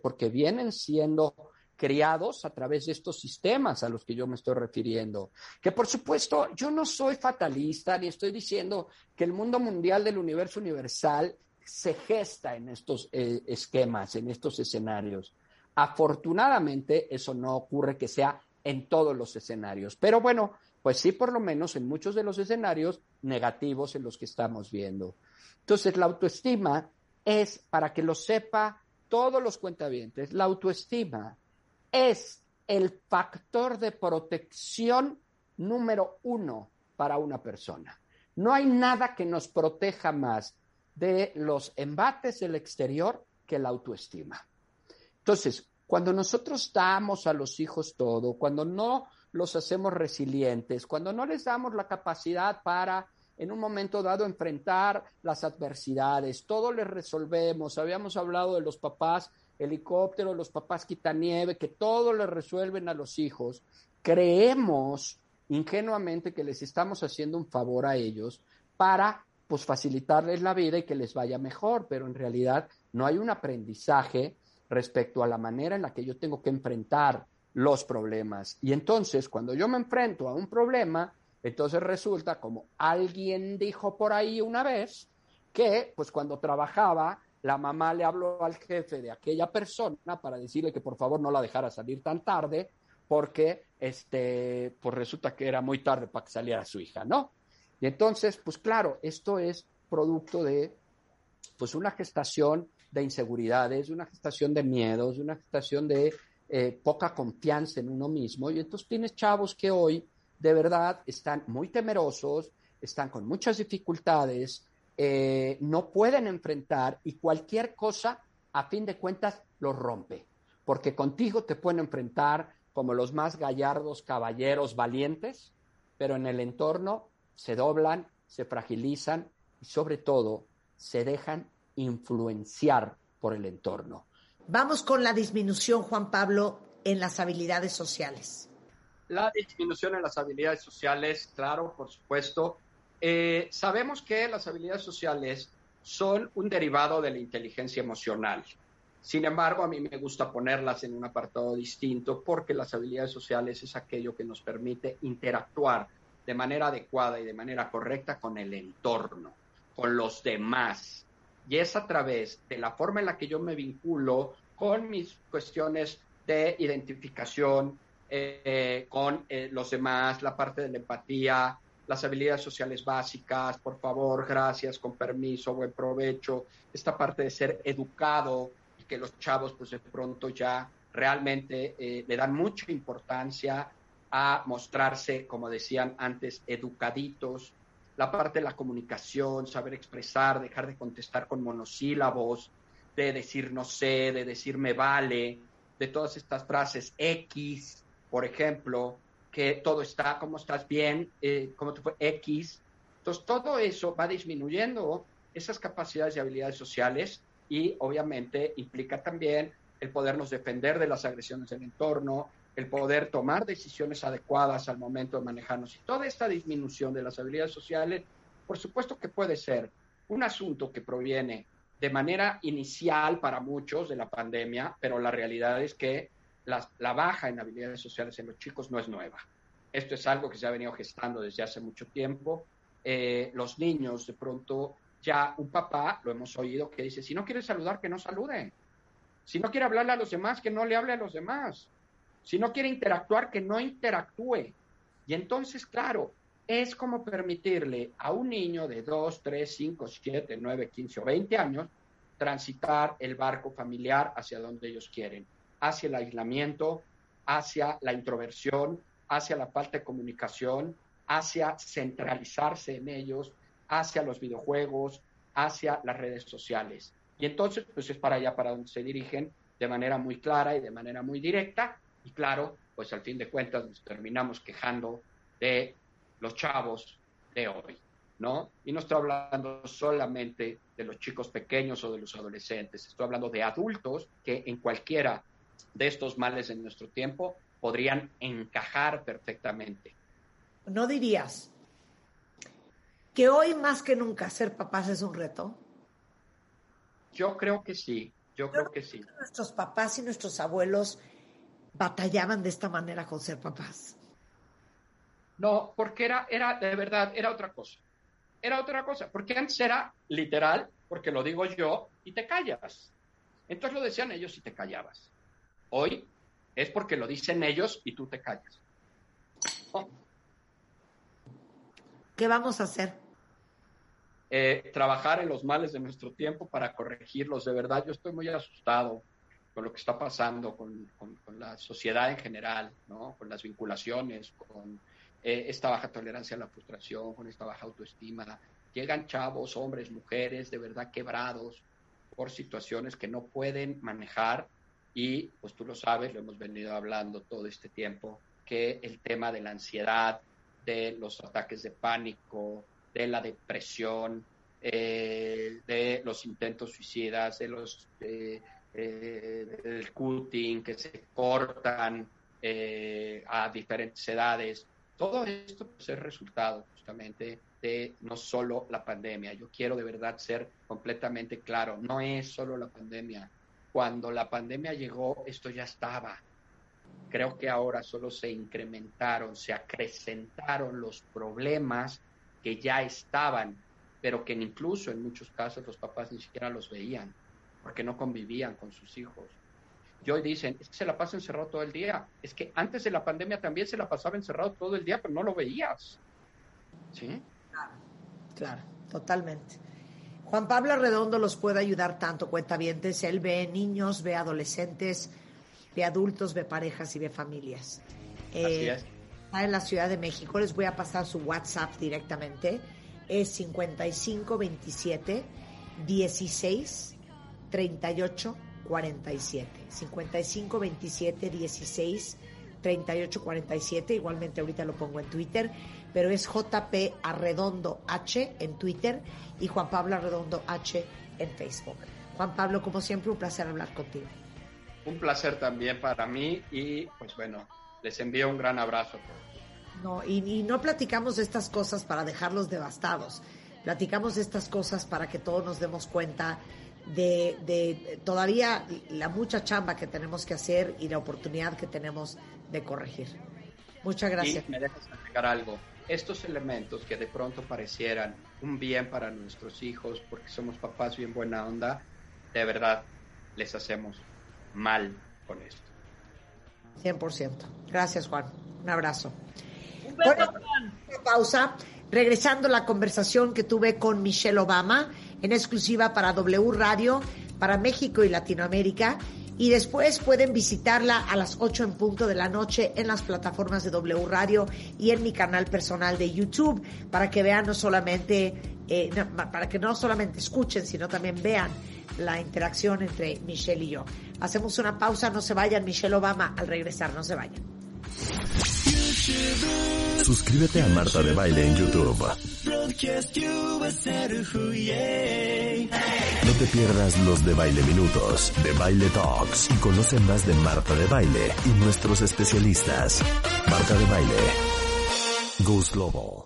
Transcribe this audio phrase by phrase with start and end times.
[0.00, 1.34] porque vienen siendo
[1.76, 5.30] criados a través de estos sistemas a los que yo me estoy refiriendo.
[5.60, 10.18] Que por supuesto yo no soy fatalista ni estoy diciendo que el mundo mundial del
[10.18, 11.34] universo universal
[11.70, 15.32] se gesta en estos eh, esquemas, en estos escenarios.
[15.76, 20.52] Afortunadamente, eso no ocurre que sea en todos los escenarios, pero bueno,
[20.82, 24.70] pues sí, por lo menos en muchos de los escenarios negativos en los que estamos
[24.70, 25.16] viendo.
[25.60, 26.90] Entonces, la autoestima
[27.24, 31.36] es, para que lo sepa todos los cuentavientes, la autoestima
[31.92, 35.20] es el factor de protección
[35.56, 37.98] número uno para una persona.
[38.36, 40.56] No hay nada que nos proteja más
[40.94, 44.46] de los embates del exterior que la autoestima.
[45.18, 51.26] Entonces, cuando nosotros damos a los hijos todo, cuando no los hacemos resilientes, cuando no
[51.26, 57.78] les damos la capacidad para en un momento dado enfrentar las adversidades, todo les resolvemos.
[57.78, 63.18] Habíamos hablado de los papás helicóptero, los papás quitanieve, que todo les resuelven a los
[63.18, 63.62] hijos.
[64.02, 68.40] Creemos ingenuamente que les estamos haciendo un favor a ellos
[68.76, 73.18] para pues facilitarles la vida y que les vaya mejor, pero en realidad no hay
[73.18, 74.36] un aprendizaje
[74.68, 78.58] respecto a la manera en la que yo tengo que enfrentar los problemas.
[78.62, 84.12] Y entonces, cuando yo me enfrento a un problema, entonces resulta como alguien dijo por
[84.12, 85.08] ahí una vez
[85.52, 90.72] que, pues cuando trabajaba, la mamá le habló al jefe de aquella persona para decirle
[90.72, 92.70] que por favor no la dejara salir tan tarde,
[93.08, 97.32] porque este, pues resulta que era muy tarde para que saliera su hija, ¿no?
[97.80, 100.76] Y entonces, pues claro, esto es producto de
[101.56, 106.12] pues una gestación de inseguridades, una gestación de miedos, una gestación de
[106.48, 108.50] eh, poca confianza en uno mismo.
[108.50, 110.06] Y entonces tienes chavos que hoy
[110.38, 114.66] de verdad están muy temerosos, están con muchas dificultades,
[114.96, 118.20] eh, no pueden enfrentar y cualquier cosa,
[118.52, 120.26] a fin de cuentas, los rompe.
[120.64, 125.52] Porque contigo te pueden enfrentar como los más gallardos caballeros valientes,
[125.98, 127.09] pero en el entorno
[127.40, 129.30] se doblan, se fragilizan
[129.62, 134.06] y sobre todo se dejan influenciar por el entorno.
[134.46, 138.50] Vamos con la disminución, Juan Pablo, en las habilidades sociales.
[139.08, 142.58] La disminución en las habilidades sociales, claro, por supuesto.
[143.00, 145.50] Eh, sabemos que las habilidades sociales
[145.80, 148.44] son un derivado de la inteligencia emocional.
[149.00, 153.62] Sin embargo, a mí me gusta ponerlas en un apartado distinto porque las habilidades sociales
[153.62, 155.88] es aquello que nos permite interactuar
[156.30, 159.32] de manera adecuada y de manera correcta con el entorno,
[159.74, 161.04] con los demás.
[161.48, 165.18] Y es a través de la forma en la que yo me vinculo con mis
[165.28, 167.76] cuestiones de identificación
[168.08, 173.80] eh, con eh, los demás, la parte de la empatía, las habilidades sociales básicas, por
[173.80, 179.54] favor, gracias, con permiso, buen provecho, esta parte de ser educado y que los chavos
[179.54, 183.68] pues de pronto ya realmente eh, le dan mucha importancia
[184.10, 187.52] a mostrarse, como decían antes, educaditos,
[187.96, 192.50] la parte de la comunicación, saber expresar, dejar de contestar con monosílabos,
[192.96, 195.38] de decir no sé, de decir me vale,
[195.78, 198.96] de todas estas frases X, por ejemplo,
[199.30, 201.10] que todo está, ¿cómo estás bien?
[201.22, 201.94] Eh, ¿Cómo te fue?
[201.98, 202.60] X.
[202.98, 209.90] Entonces, todo eso va disminuyendo esas capacidades y habilidades sociales y obviamente implica también el
[209.90, 212.28] podernos defender de las agresiones del entorno,
[212.60, 215.76] el poder tomar decisiones adecuadas al momento de manejarnos.
[215.76, 218.02] Y toda esta disminución de las habilidades sociales,
[218.46, 219.70] por supuesto que puede ser
[220.08, 221.46] un asunto que proviene
[221.80, 226.10] de manera inicial para muchos de la pandemia, pero la realidad es que
[226.44, 229.18] la, baja en habilidades sociales en los chicos no es nueva.
[229.72, 232.44] Esto es algo que se ha venido gestando desde hace mucho tiempo.
[232.84, 237.24] Eh, los niños, de pronto, ya un papá, lo hemos oído, que dice, si no
[237.24, 238.52] quiere saludar, que no salude.
[239.24, 241.68] Si no quiere hablarle a los demás, que no le hable a los demás.
[242.22, 244.52] Si no quiere interactuar, que no interactúe.
[245.06, 246.12] Y entonces, claro,
[246.46, 251.36] es como permitirle a un niño de 2, 3, 5, 7, 9, 15 o 20
[251.36, 251.68] años
[252.18, 255.26] transitar el barco familiar hacia donde ellos quieren
[255.60, 256.82] hacia el aislamiento,
[257.26, 260.74] hacia la introversión, hacia la falta de comunicación,
[261.06, 263.32] hacia centralizarse en ellos,
[263.68, 265.02] hacia los videojuegos,
[265.34, 266.92] hacia las redes sociales.
[267.18, 270.60] Y entonces, pues es para allá para donde se dirigen de manera muy clara y
[270.60, 271.78] de manera muy directa.
[272.04, 275.02] Y claro, pues al fin de cuentas nos terminamos quejando
[275.38, 275.74] de
[276.20, 276.98] los chavos
[277.34, 277.78] de hoy,
[278.18, 278.50] ¿no?
[278.64, 283.28] Y no estoy hablando solamente de los chicos pequeños o de los adolescentes, estoy hablando
[283.28, 285.22] de adultos que en cualquiera
[285.74, 289.94] de estos males en nuestro tiempo podrían encajar perfectamente.
[290.66, 291.50] ¿No dirías
[293.14, 295.54] que hoy más que nunca ser papás es un reto?
[297.12, 299.00] Yo creo que sí, yo, creo, que, sí.
[299.18, 300.98] nuestros papás y nuestros abuelos
[301.74, 303.96] batallaban de esta manera con ser papás.
[305.38, 307.78] No, porque era, era de verdad, era otra cosa.
[308.42, 312.92] Era otra cosa, porque antes era literal, porque lo digo yo, y te callas.
[313.48, 315.10] Entonces lo decían ellos y te callabas.
[315.70, 316.06] Hoy
[316.54, 318.60] es porque lo dicen ellos y tú te callas.
[322.16, 322.94] ¿Qué vamos a hacer?
[324.28, 327.44] Eh, trabajar en los males de nuestro tiempo para corregirlos.
[327.44, 329.02] De verdad, yo estoy muy asustado
[329.54, 330.88] con lo que está pasando con,
[331.38, 333.16] la sociedad en general, ¿no?
[333.18, 334.78] con las vinculaciones, con
[335.22, 338.38] eh, esta baja tolerancia a la frustración, con esta baja autoestima.
[338.74, 341.62] Llegan chavos, hombres, mujeres, de verdad quebrados
[342.14, 344.46] por situaciones que no pueden manejar
[344.94, 349.30] y pues tú lo sabes, lo hemos venido hablando todo este tiempo, que el tema
[349.32, 350.20] de la ansiedad,
[350.66, 354.24] de los ataques de pánico, de la depresión,
[354.60, 362.08] eh, de los intentos suicidas, de los eh, del cutting, que se cortan
[362.40, 364.66] eh, a diferentes edades.
[364.96, 369.34] Todo esto pues, es resultado justamente de no solo la pandemia.
[369.34, 373.30] Yo quiero de verdad ser completamente claro, no es solo la pandemia,
[373.72, 376.18] cuando la pandemia llegó, esto ya estaba.
[377.08, 382.00] Creo que ahora solo se incrementaron, se acrecentaron los problemas
[382.42, 383.56] que ya estaban,
[384.00, 387.12] pero que incluso en muchos casos los papás ni siquiera los veían,
[387.62, 389.24] porque no convivían con sus hijos.
[390.04, 392.06] Y hoy dicen, es que se la pasa encerrado todo el día.
[392.22, 395.12] Es que antes de la pandemia también se la pasaba encerrado todo el día, pero
[395.12, 395.98] no lo veías.
[396.92, 397.20] ¿Sí?
[397.50, 397.72] Claro,
[398.34, 399.56] claro, totalmente.
[400.24, 403.04] Juan Pablo Redondo los puede ayudar tanto, cuentavientes.
[403.04, 405.10] Él ve niños, ve adolescentes,
[405.76, 407.82] ve adultos, ve parejas y ve familias.
[408.32, 408.78] Eh,
[409.24, 410.38] está en la Ciudad de México.
[410.38, 412.60] Les voy a pasar su WhatsApp directamente.
[413.08, 415.24] Es 5527
[415.86, 416.96] 16
[417.50, 419.48] 38 47.
[419.68, 422.16] 5527 16
[422.62, 423.94] 38 47.
[423.94, 425.50] Igualmente ahorita lo pongo en Twitter
[425.92, 429.00] pero es JP Arredondo H en Twitter
[429.40, 430.84] y Juan Pablo Arredondo H
[431.18, 431.76] en Facebook.
[432.16, 434.06] Juan Pablo, como siempre, un placer hablar contigo.
[434.84, 437.46] Un placer también para mí y pues bueno,
[437.82, 438.98] les envío un gran abrazo.
[439.82, 443.22] No, y, y no platicamos de estas cosas para dejarlos devastados.
[443.64, 446.38] platicamos de estas cosas para que todos nos demos cuenta
[446.86, 452.18] de, de todavía la mucha chamba que tenemos que hacer y la oportunidad que tenemos
[452.50, 453.08] de corregir.
[453.82, 454.44] Muchas gracias.
[454.46, 455.58] Y me dejas agregar algo.
[455.88, 461.12] Estos elementos que de pronto parecieran un bien para nuestros hijos porque somos papás bien
[461.12, 461.82] buena onda,
[462.32, 462.82] de verdad
[463.36, 463.96] les hacemos
[464.54, 465.62] mal con esto.
[466.82, 467.30] 100%.
[467.68, 468.26] Gracias, Juan.
[468.62, 469.12] Un abrazo.
[469.96, 470.32] Bueno,
[471.04, 471.56] pausa.
[471.90, 474.90] Regresando a la conversación que tuve con Michelle Obama,
[475.22, 477.00] en exclusiva para W Radio,
[477.38, 478.98] para México y Latinoamérica.
[479.38, 483.64] Y después pueden visitarla a las 8 en punto de la noche en las plataformas
[483.64, 484.46] de W Radio
[484.78, 488.34] y en mi canal personal de YouTube para que vean no solamente,
[488.68, 488.90] eh,
[489.32, 491.50] para que no solamente escuchen, sino también vean
[491.98, 493.84] la interacción entre Michelle y yo.
[494.20, 497.42] Hacemos una pausa, no se vayan, Michelle Obama al regresar, no se vayan.
[500.04, 501.96] Suscríbete a Marta de Baile en YouTube.
[506.24, 510.74] No te pierdas los de Baile Minutos, de Baile Talks y conoce más de Marta
[510.74, 513.02] de Baile y nuestros especialistas.
[513.48, 514.16] Marta de Baile.
[515.40, 516.24] Goose Global.